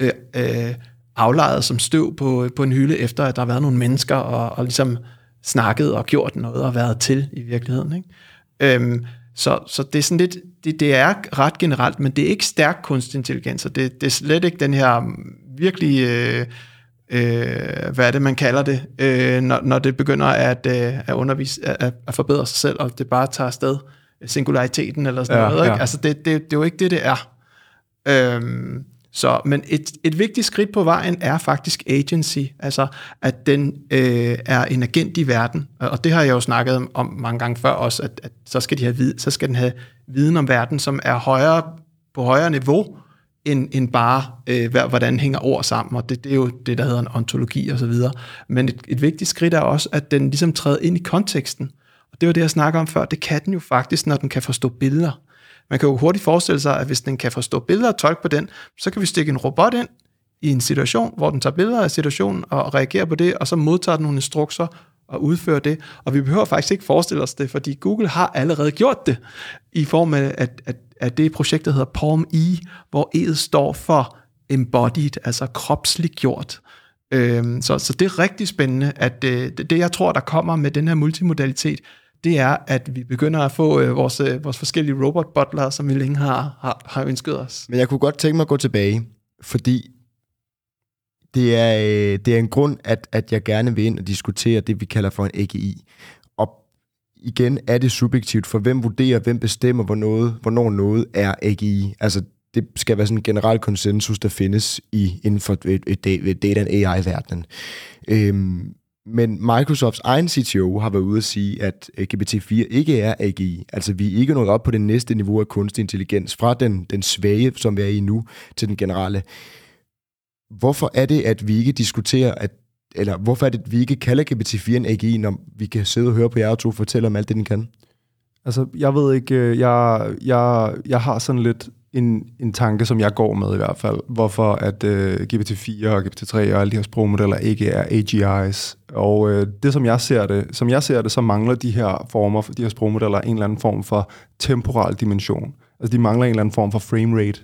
[0.00, 0.74] øh, øh,
[1.18, 4.58] aflejet som støv på, på en hylde, efter at der har været nogle mennesker og,
[4.58, 4.98] og ligesom
[5.44, 7.92] snakket og gjort noget og været til i virkeligheden.
[7.92, 8.74] Ikke?
[8.74, 9.04] Øhm,
[9.34, 12.46] så, så det er sådan lidt, det, det er ret generelt, men det er ikke
[12.46, 15.02] stærk kunstig intelligens, og det, det er slet ikke den her
[15.58, 16.46] virkelig, øh,
[17.10, 21.14] øh, hvad er det, man kalder det, øh, når, når det begynder at, øh, at
[21.14, 23.76] undervise, at, at forbedre sig selv, og det bare tager afsted
[24.26, 25.64] singulariteten eller sådan ja, noget.
[25.64, 25.74] Ikke?
[25.74, 25.80] Ja.
[25.80, 27.30] Altså det, det, det er jo ikke det, det er.
[28.08, 32.86] Øhm, så, men et, et vigtigt skridt på vejen er faktisk agency, altså
[33.22, 37.16] at den øh, er en agent i verden, og det har jeg jo snakket om
[37.18, 39.72] mange gange før også, at, at så, skal de have, så skal den have
[40.08, 41.62] viden om verden, som er højere
[42.14, 42.96] på højere niveau,
[43.44, 46.84] end, end bare, øh, hvordan hænger ord sammen, og det, det er jo det, der
[46.84, 47.92] hedder en ontologi osv.
[48.48, 51.70] Men et, et vigtigt skridt er også, at den ligesom træder ind i konteksten,
[52.12, 54.28] og det var det, jeg snakker om før, det kan den jo faktisk, når den
[54.28, 55.20] kan forstå billeder.
[55.70, 58.28] Man kan jo hurtigt forestille sig, at hvis den kan forstå billeder og tolke på
[58.28, 58.50] den,
[58.80, 59.88] så kan vi stikke en robot ind
[60.42, 63.56] i en situation, hvor den tager billeder af situationen og reagerer på det, og så
[63.56, 64.66] modtager den nogle instrukser
[65.08, 65.80] og udfører det.
[66.04, 69.16] Og vi behøver faktisk ikke forestille os det, fordi Google har allerede gjort det
[69.72, 73.72] i form af, at, at, at det projekt, der hedder Palm E, hvor E'et står
[73.72, 74.16] for
[74.50, 76.60] embodied, altså kropsligt gjort.
[77.12, 80.56] Øhm, så, så det er rigtig spændende, at øh, det, det, jeg tror, der kommer
[80.56, 81.80] med den her multimodalitet,
[82.24, 85.94] det er, at vi begynder at få øh, vores, øh, vores forskellige robotbutler, som vi
[85.94, 87.66] længe har, har, har ønsket os.
[87.68, 89.08] Men jeg kunne godt tænke mig at gå tilbage,
[89.42, 89.90] fordi
[91.34, 94.60] det er, øh, det er en grund, at, at jeg gerne vil ind og diskutere
[94.60, 95.84] det, vi kalder for en AGI.
[96.36, 96.50] Og
[97.16, 101.94] igen er det subjektivt, for hvem vurderer, hvem bestemmer, hvor noget, hvornår noget er AGI.
[102.00, 102.22] Altså,
[102.54, 106.42] det skal være sådan en generel konsensus, der findes i, inden for et, et, et
[106.42, 107.44] data AI-verdenen.
[108.08, 108.74] Øhm,
[109.14, 113.64] men Microsofts egen CTO har været ude at sige, at GPT-4 ikke er AGI.
[113.72, 116.84] Altså vi er ikke nået op på det næste niveau af kunstig intelligens, fra den,
[116.84, 118.24] den svage, som vi er i nu,
[118.56, 119.22] til den generelle.
[120.50, 122.50] Hvorfor er det, at vi ikke diskuterer, at,
[122.94, 126.08] eller hvorfor er det, at vi ikke kalder GPT-4 en AGI, når vi kan sidde
[126.08, 127.68] og høre på jer to fortælle om alt det, den kan?
[128.44, 133.00] Altså, jeg ved ikke, øh, jeg, jeg, jeg har sådan lidt en, en tanke, som
[133.00, 136.76] jeg går med i hvert fald, hvorfor at uh, GPT-4 og GPT-3 og alle de
[136.76, 138.78] her sprogmodeller ikke er AGIs.
[138.92, 142.06] Og uh, det, som jeg ser det, som jeg ser det, så mangler de her
[142.10, 145.54] former, de her sprogmodeller en eller anden form for temporal dimension.
[145.80, 147.40] Altså, de mangler en eller anden form for frame rate.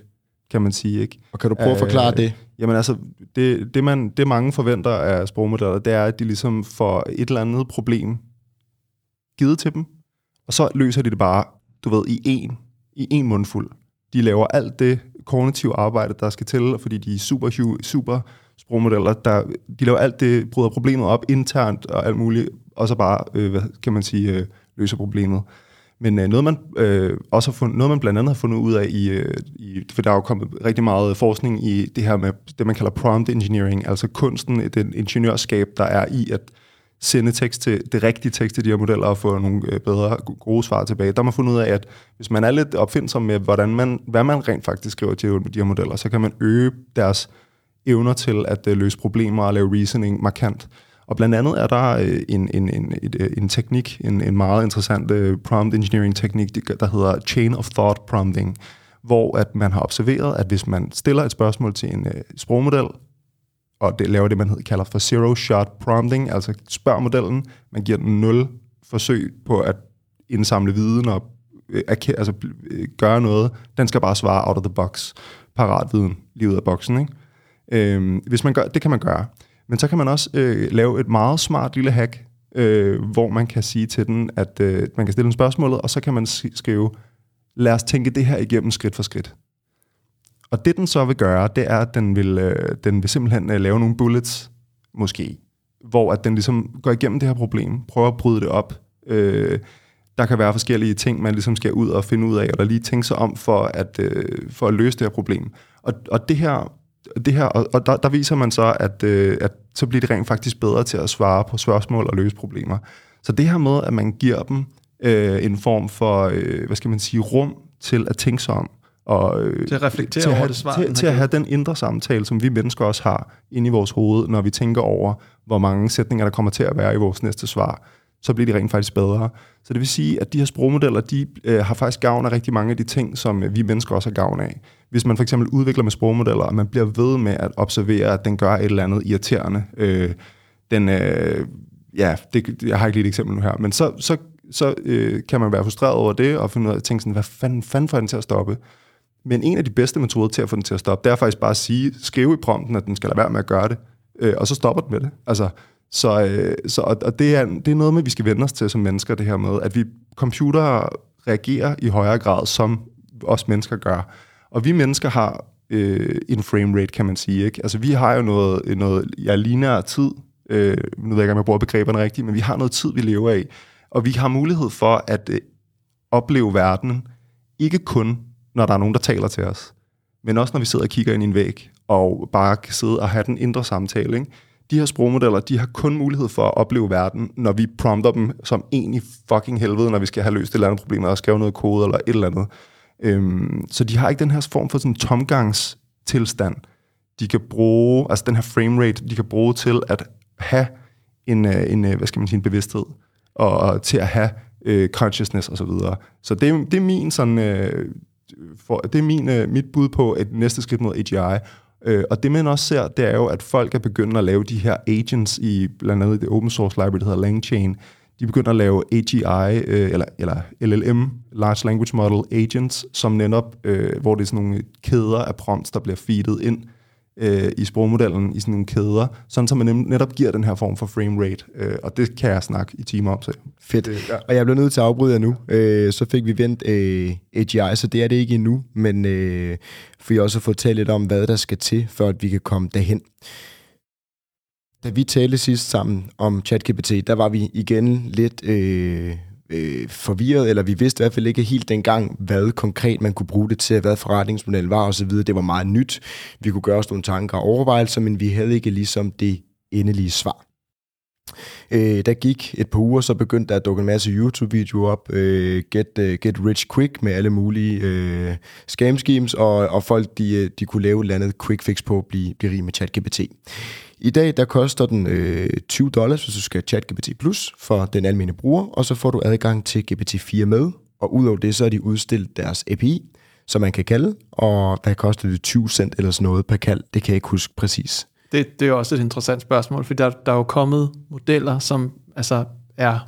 [0.51, 1.01] kan man sige.
[1.01, 1.19] Ikke?
[1.31, 2.33] Og kan du prøve at forklare Øh, det?
[2.59, 2.95] Jamen altså,
[3.35, 7.27] det, det, man, det mange forventer af sprogmodeller, det er, at de ligesom får et
[7.27, 8.17] eller andet problem
[9.37, 9.85] givet til dem,
[10.47, 11.43] og så løser de det bare,
[11.83, 12.57] du ved, i en,
[12.95, 13.69] i en mundfuld.
[14.15, 18.19] De laver alt det kognitive arbejde, der skal til, fordi de er super, super
[18.57, 19.43] sprogmodeller, der,
[19.79, 23.51] de laver alt det, bryder problemet op internt og alt muligt, og så bare, øh,
[23.51, 24.45] hvad kan man sige, øh,
[24.75, 25.41] løser problemet.
[25.99, 28.73] Men øh, noget, man, øh, også har fundet, noget, man blandt andet har fundet ud
[28.73, 32.17] af, i, øh, i, for der er jo kommet rigtig meget forskning i det her
[32.17, 36.41] med det, man kalder prompt engineering, altså kunsten, den ingeniørskab, der er i at
[37.01, 40.17] sende tekst til det rigtige tekst til de her modeller og få nogle øh, bedre,
[40.39, 41.11] gode svar tilbage.
[41.11, 41.85] Der har man fundet ud af, at
[42.17, 45.59] hvis man er lidt opfindsom med, hvordan man, hvad man rent faktisk skriver til de
[45.59, 47.29] her modeller, så kan man øge deres
[47.85, 50.67] evner til at øh, løse problemer og lave reasoning markant.
[51.07, 52.93] Og blandt andet er der øh, en, en, en,
[53.37, 55.11] en teknik, en, en meget interessant
[55.43, 58.57] prompt engineering teknik, der hedder chain of thought prompting,
[59.03, 62.87] hvor at man har observeret, at hvis man stiller et spørgsmål til en øh, sprogmodel,
[63.85, 68.21] og det laver det, man kalder for zero-shot prompting, altså spørger modellen, man giver den
[68.21, 68.47] nul
[68.89, 69.75] forsøg på at
[70.29, 71.23] indsamle viden og
[71.69, 72.33] øh, altså,
[72.71, 73.51] øh, gøre noget.
[73.77, 75.13] Den skal bare svare out of the box,
[75.55, 76.99] parat viden, lige ud af boksen.
[76.99, 77.13] Ikke?
[77.95, 79.25] Øh, hvis man gør, det kan man gøre.
[79.67, 82.25] Men så kan man også øh, lave et meget smart lille hack,
[82.55, 85.89] øh, hvor man kan sige til den, at øh, man kan stille en spørgsmål, og
[85.89, 86.91] så kan man skrive,
[87.55, 89.35] lad os tænke det her igennem skridt for skridt.
[90.51, 93.51] Og det den så vil gøre, det er, at den vil, øh, den vil simpelthen
[93.51, 94.51] øh, lave nogle bullets,
[94.93, 95.37] måske,
[95.89, 98.73] hvor at den ligesom går igennem det her problem, prøver at bryde det op.
[99.07, 99.59] Øh,
[100.17, 102.79] der kan være forskellige ting, man ligesom skal ud og finde ud af, eller lige
[102.79, 105.51] tænke sig om for at, øh, for at løse det her problem.
[105.83, 106.73] Og, og det her,
[107.25, 110.09] det her og, og der, der viser man så, at, øh, at så bliver det
[110.09, 112.77] rent faktisk bedre til at svare på spørgsmål og løse problemer.
[113.23, 114.65] Så det her med, at man giver dem
[115.03, 118.69] øh, en form for, øh, hvad skal man sige, rum til at tænke sig om,
[119.05, 121.27] og, øh, Til at reflektere til at over have, det svar, til, til at have
[121.27, 124.81] den indre samtale, som vi mennesker også har inde i vores hoved, når vi tænker
[124.81, 125.13] over,
[125.45, 127.87] hvor mange sætninger, der kommer til at være i vores næste svar,
[128.21, 129.29] så bliver de rent faktisk bedre.
[129.63, 132.53] Så det vil sige, at de her sprogmodeller, de øh, har faktisk gavn af rigtig
[132.53, 134.61] mange af de ting, som øh, vi mennesker også har gavn af.
[134.89, 138.25] Hvis man for eksempel udvikler med sprogmodeller, og man bliver ved med at observere, at
[138.25, 140.13] den gør et eller andet irriterende, øh,
[140.71, 141.45] den, øh,
[141.97, 144.17] ja, det, jeg har ikke lige et eksempel nu her, men så, så,
[144.51, 147.13] så øh, kan man være frustreret over det, og finde ud af at tænke sådan,
[147.13, 148.57] hvad fanden, fanden får den til at stoppe?
[149.25, 151.15] Men en af de bedste metoder til at få den til at stoppe, det er
[151.15, 153.67] faktisk bare at sige, skrive i prompten, at den skal lade være med at gøre
[153.67, 153.77] det,
[154.19, 155.09] øh, og så stopper den med det.
[155.27, 155.49] Altså,
[155.91, 158.53] så, øh, så, og, og det, er, det er noget med, vi skal vende os
[158.53, 159.83] til som mennesker, det her med, at vi
[160.15, 160.89] computere
[161.27, 162.79] reagerer i højere grad, som
[163.23, 164.13] os mennesker gør.
[164.51, 167.45] Og vi mennesker har øh, en frame rate, kan man sige.
[167.45, 167.59] Ikke?
[167.63, 170.11] Altså, vi har jo noget, noget ja, lineær tid,
[170.49, 172.93] øh, nu ved jeg ikke, om jeg bruger begreberne rigtigt, men vi har noget tid,
[172.93, 173.45] vi lever af,
[173.89, 175.39] og vi har mulighed for at øh,
[176.11, 177.07] opleve verden,
[177.59, 178.19] ikke kun
[178.55, 179.73] når der er nogen, der taler til os,
[180.23, 182.99] men også når vi sidder og kigger ind i en væg, og bare kan sidde
[182.99, 184.17] og have den indre samtale.
[184.17, 184.31] Ikke?
[184.71, 188.31] De her sprogmodeller, de har kun mulighed for at opleve verden, når vi prompter dem
[188.43, 191.15] som en i fucking helvede, når vi skal have løst et eller andet problem, eller
[191.15, 192.47] skrive noget kode, eller et eller andet.
[193.03, 196.55] Øhm, så de har ikke den her form for sådan tomgangstilstand,
[197.19, 200.03] de kan bruge, altså den her frame rate, de kan bruge til at
[200.39, 200.67] have
[201.27, 202.83] en, øh, en øh, hvad skal man sige, en bevidsthed,
[203.35, 204.29] og, og til at have
[204.65, 205.95] øh, consciousness og så videre.
[206.23, 207.95] Så det, det er min sådan, øh,
[208.57, 211.39] for, det er min, øh, mit bud på et næste skridt mod AGI.
[211.85, 214.43] Øh, og det man også ser, det er jo, at folk er begyndt at lave
[214.43, 217.75] de her agents i blandt andet det open source library, der hedder LangChain.
[218.19, 223.55] De begynder at lave AGI, øh, eller, eller LLM, Large Language Model Agents, som netop,
[223.63, 226.63] øh, hvor det er sådan nogle kæder af prompts, der bliver feedet ind
[227.17, 230.77] øh, i sprogmodellen i sådan nogle kæder, sådan så man netop giver den her form
[230.77, 231.45] for frame rate.
[231.55, 233.33] Øh, og det kan jeg snakke i timer om til.
[233.61, 234.11] Fedt.
[234.27, 235.35] Og jeg bliver nødt til at afbryde jer nu.
[235.47, 239.57] Øh, så fik vi vendt øh, AGI, så det er det ikke endnu, men øh,
[239.99, 242.29] for jeg også har fået talt lidt om, hvad der skal til, for at vi
[242.29, 243.01] kan komme derhen.
[244.83, 249.15] Da vi talte sidst sammen om ChatGPT, der var vi igen lidt øh,
[249.49, 253.27] øh, forvirret, eller vi vidste i hvert fald ikke helt dengang, hvad konkret man kunne
[253.27, 255.09] bruge det til, hvad forretningsmodellen var osv.
[255.09, 255.99] Det var meget nyt.
[256.39, 259.41] Vi kunne gøre os nogle tanker og overvejelser, men vi havde ikke ligesom det
[259.71, 260.54] endelige svar.
[261.71, 265.13] Øh, der gik et par uger, så begyndte der at dukke en masse YouTube-videoer op.
[265.13, 268.35] Øh, get, uh, get rich quick med alle mulige øh,
[268.67, 271.83] scam schemes, og, og folk de, øh, de kunne lave et eller andet quick fix
[271.83, 273.19] på at blive, blive rig med ChatGPT.
[273.99, 277.85] I dag der koster den øh, 20 dollars, hvis du skal have ChatGPT Plus for
[277.85, 281.63] den almindelige bruger, og så får du adgang til GPT-4 med, og udover det, så
[281.63, 283.01] har de udstillet deres API,
[283.47, 285.41] som man kan kalde, og der koster det?
[285.43, 286.81] 20 cent eller sådan noget per kald?
[286.93, 288.07] Det kan jeg ikke huske præcis.
[288.31, 291.91] Det, det er også et interessant spørgsmål, for der, der er jo kommet modeller, som
[292.15, 292.45] altså
[292.77, 292.99] er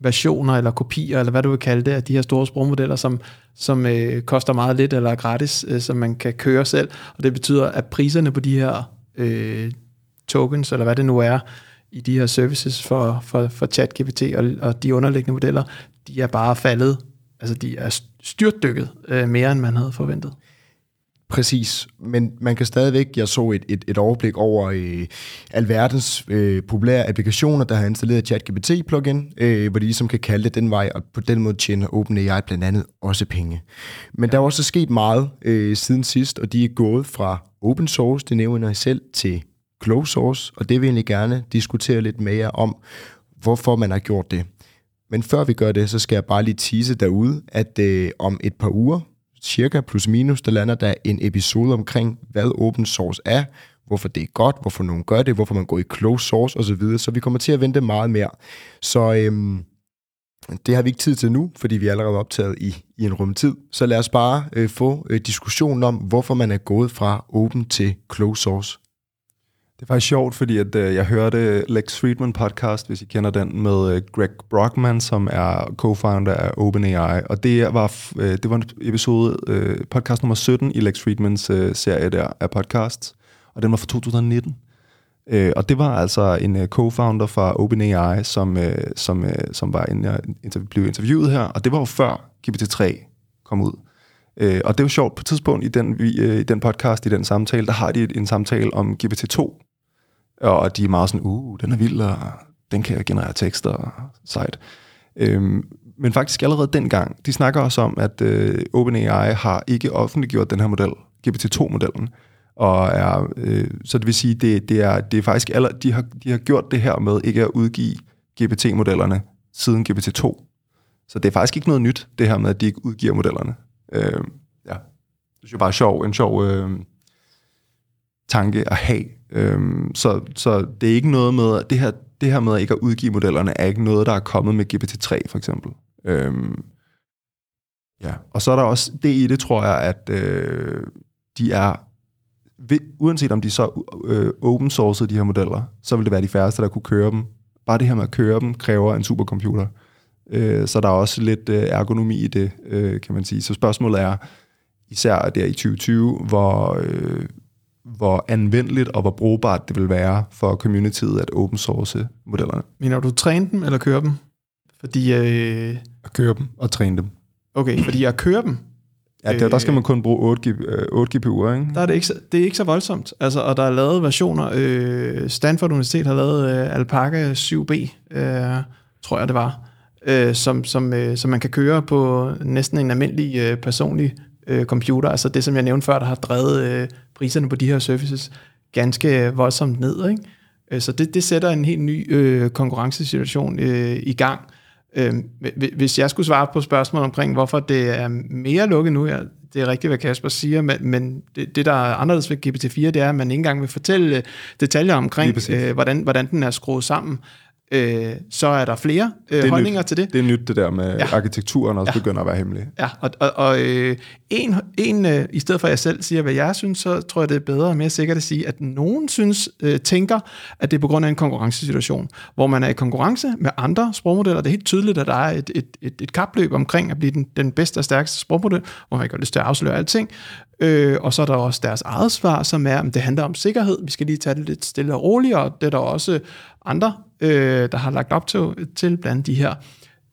[0.00, 3.20] versioner eller kopier, eller hvad du vil kalde det, af de her store sprogmodeller, som,
[3.54, 6.88] som øh, koster meget lidt eller er gratis, øh, som man kan køre selv.
[7.16, 9.72] Og det betyder, at priserne på de her øh,
[10.28, 11.38] tokens, eller hvad det nu er,
[11.92, 15.62] i de her services for, for, for ChatGPT og, og de underliggende modeller,
[16.08, 16.98] de er bare faldet,
[17.40, 20.32] altså de er styrtdykket øh, mere, end man havde forventet.
[21.28, 25.06] Præcis, men man kan stadigvæk, jeg så et, et, et overblik over øh,
[25.50, 30.54] alverdens øh, populære applikationer, der har installeret ChatGPT-plugin, øh, hvor de ligesom kan kalde det
[30.54, 33.62] den vej, og på den måde tjener OpenAI blandt andet også penge.
[34.14, 34.32] Men ja.
[34.32, 38.26] der er også sket meget øh, siden sidst, og de er gået fra open source,
[38.28, 39.42] det nævner jeg selv, til
[39.84, 42.76] closed source, og det vil jeg egentlig gerne diskutere lidt mere om,
[43.42, 44.44] hvorfor man har gjort det.
[45.10, 48.40] Men før vi gør det, så skal jeg bare lige tease derude, at øh, om
[48.44, 49.00] et par uger,
[49.44, 53.44] cirka plus minus, der lander der en episode omkring, hvad open source er,
[53.86, 56.98] hvorfor det er godt, hvorfor nogen gør det, hvorfor man går i closed source osv.,
[56.98, 58.30] så vi kommer til at vente meget mere.
[58.82, 59.64] Så øhm,
[60.66, 63.14] det har vi ikke tid til nu, fordi vi er allerede optaget i, i en
[63.14, 63.54] rumtid.
[63.72, 67.64] Så lad os bare øh, få øh, diskussionen om, hvorfor man er gået fra open
[67.64, 68.78] til closed source.
[69.84, 73.30] Det er faktisk sjovt, fordi at, øh, jeg hørte Lex Friedman podcast, hvis I kender
[73.30, 77.22] den, med øh, Greg Brockman, som er co-founder af OpenAI.
[77.30, 81.50] Og det var, øh, det var en episode, øh, podcast nummer 17 i Lex Friedmans
[81.50, 83.14] øh, serie der af podcasts.
[83.54, 84.56] Og den var fra 2019.
[85.30, 89.72] Øh, og det var altså en øh, co-founder fra OpenAI, som, øh, som, øh, som
[89.72, 91.40] var en, øh, interv- blev interviewet her.
[91.42, 93.06] Og det var jo før GPT-3
[93.44, 93.72] kom ud.
[94.36, 97.06] Øh, og det var sjovt, på et tidspunkt i den, vi, øh, i den podcast,
[97.06, 99.60] i den samtale, der har de en samtale om GPT-2,
[100.50, 102.16] og de er meget sådan, uh, den er vild, og
[102.72, 104.58] den kan generere tekster, sejt.
[105.16, 105.68] Øhm,
[105.98, 110.60] men faktisk allerede dengang, de snakker også om, at øh, OpenAI har ikke offentliggjort den
[110.60, 110.92] her model,
[111.28, 112.08] GPT-2-modellen,
[112.56, 115.92] og er, øh, så det vil sige, det, det, er, det er faktisk aller, de,
[115.92, 117.94] har, de har gjort det her med ikke at udgive
[118.42, 119.22] GPT-modellerne
[119.52, 120.44] siden GPT-2.
[121.08, 123.54] Så det er faktisk ikke noget nyt, det her med, at de ikke udgiver modellerne.
[123.92, 124.20] Øh,
[124.66, 124.74] ja.
[125.42, 126.70] Det er jo bare sjov, en sjov øh,
[128.28, 129.04] tanke at have.
[129.30, 132.74] Øhm, så, så det er ikke noget med, det her, det her med at ikke
[132.74, 135.72] at udgive modellerne, er ikke noget, der er kommet med GPT-3 for eksempel.
[136.04, 136.64] Øhm,
[138.02, 138.12] ja.
[138.30, 140.82] Og så er der også det i det, tror jeg, at øh,
[141.38, 141.74] de er,
[142.98, 146.28] uanset om de så øh, open sourcede de her modeller, så vil det være de
[146.28, 147.24] færreste, der kunne køre dem.
[147.66, 149.66] Bare det her med at køre dem, kræver en supercomputer.
[150.30, 153.42] Øh, så der er også lidt øh, ergonomi i det, øh, kan man sige.
[153.42, 154.16] Så spørgsmålet er,
[154.88, 157.26] især der i 2020, hvor, øh,
[157.96, 162.62] hvor anvendeligt og hvor brugbart det vil være for communityet at open source modellerne.
[162.80, 164.12] Men du træne dem eller køre dem?
[164.80, 165.12] Fordi...
[165.14, 165.76] Øh...
[166.04, 167.06] At køre dem og træne dem.
[167.54, 168.58] Okay, fordi at køre dem...
[169.24, 170.56] Ja, der, der skal man kun bruge 8,
[170.92, 171.66] 8 GPU'er, ikke?
[171.74, 173.12] Der er det, ikke så, det er ikke så voldsomt.
[173.20, 174.50] Altså, og der er lavet versioner...
[174.54, 177.72] Øh, Stanford Universitet har lavet øh, Alpaca 7B,
[178.18, 178.62] øh,
[179.02, 179.60] tror jeg det var,
[180.06, 184.14] øh, som, som, øh, som man kan køre på næsten en almindelig øh, personlig
[184.46, 185.08] øh, computer.
[185.08, 188.30] Altså det, som jeg nævnte før, der har drevet øh, priserne på de her services
[188.72, 190.08] ganske voldsomt ned.
[190.10, 190.22] Ikke?
[190.70, 194.40] Øh, så det, det sætter en helt ny øh, konkurrencesituation øh, i gang.
[194.96, 195.14] Øh,
[195.76, 199.18] hvis jeg skulle svare på spørgsmålet omkring, hvorfor det er mere lukket nu, ja,
[199.54, 202.80] det er rigtigt, hvad Kasper siger, men, men det, det, der er anderledes ved GPT-4,
[202.80, 204.22] det er, at man ikke engang vil fortælle
[204.60, 207.18] detaljer omkring, øh, hvordan, hvordan den er skruet sammen
[207.72, 209.86] øh, så er der flere øh, holdninger nyt.
[209.86, 210.12] til det.
[210.12, 211.16] Det er nyt det der med ja.
[211.16, 211.98] arkitekturen også ja.
[211.98, 212.66] begynder at være hemmelig.
[212.78, 213.96] Ja, og, og, og øh,
[214.30, 217.22] en, en øh, i stedet for at jeg selv siger, hvad jeg synes, så tror
[217.22, 220.20] jeg, det er bedre og mere sikkert at sige, at nogen synes, øh, tænker,
[220.58, 223.90] at det er på grund af en konkurrencesituation, hvor man er i konkurrence med andre
[223.94, 224.40] sprogmodeller.
[224.40, 227.10] Det er helt tydeligt, at der er et, et, et, et kapløb omkring at blive
[227.10, 230.10] den, den bedste og stærkeste sprogmodel, hvor man ikke har lyst til at afsløre alting.
[230.60, 233.34] Øh, og så er der også deres eget svar, som er, at det handler om
[233.34, 233.78] sikkerhed.
[233.84, 236.20] Vi skal lige tage det lidt stille og roligt, og det er der også
[236.64, 238.40] andre, øh, der har lagt op til,
[238.76, 239.54] til blandt de her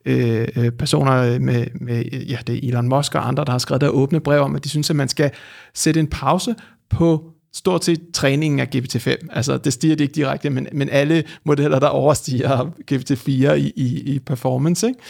[0.04, 3.80] øh, øh, personer med, med, ja, det er Elon Musk og andre, der har skrevet
[3.80, 5.30] der åbne brev om, at de synes, at man skal
[5.74, 6.54] sætte en pause
[6.90, 9.16] på stort set træningen af GPT-5.
[9.30, 14.14] Altså, det stiger det ikke direkte, men, men alle modeller, der overstiger GPT-4 i, i,
[14.14, 14.86] i performance.
[14.88, 15.00] Ikke?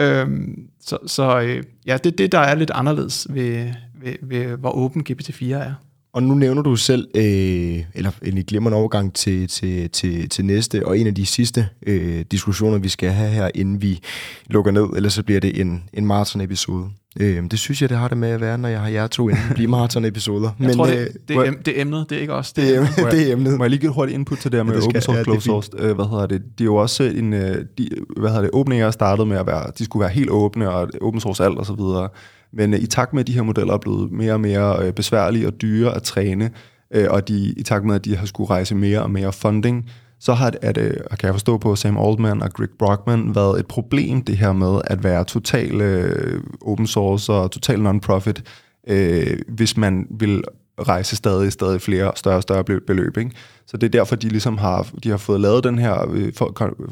[0.00, 3.68] Øhm, så så øh, ja, det er det, der er lidt anderledes ved,
[4.02, 5.74] ved, ved hvor åben GPT-4 er.
[6.14, 10.86] Og nu nævner du selv, øh, eller en glimrende overgang til, til, til, til næste,
[10.86, 14.00] og en af de sidste øh, diskussioner, vi skal have her, inden vi
[14.46, 16.90] lukker ned, eller så bliver det en, en maraton-episode.
[17.20, 19.28] Øh, det synes jeg, det har det med at være, når jeg har jer to
[19.28, 20.50] inden blive maraton-episoder.
[20.58, 22.52] jeg Men, tror, det, øh, det, er, det er emnet, det er ikke os.
[22.52, 23.58] Det, det, er, det er emnet.
[23.58, 25.18] Må jeg lige give et hurtigt input til det her med ja, det open source,
[25.18, 25.70] ja, closed source?
[25.78, 26.42] Øh, hvad hedder det?
[26.58, 29.70] De er jo også en, øh, de, hvad hedder det, OpenAI startede med at være,
[29.78, 32.08] de skulle være helt åbne, og open source alt og så videre.
[32.52, 34.92] Men øh, i takt med, at de her modeller er blevet mere og mere øh,
[34.92, 36.50] besværlige og dyre at træne,
[36.94, 39.90] øh, og de, i takt med, at de har skulle rejse mere og mere funding,
[40.20, 43.34] så har det, at, øh, det, kan jeg forstå på Sam Altman og Greg Brockman,
[43.34, 48.42] været et problem det her med at være total øh, open source og total non-profit,
[48.88, 50.42] øh, hvis man vil
[50.88, 53.16] rejse stadig, stadig flere større og større beløb.
[53.16, 53.30] Ikke?
[53.66, 56.32] Så det er derfor, de ligesom har, de har fået lavet den her øh,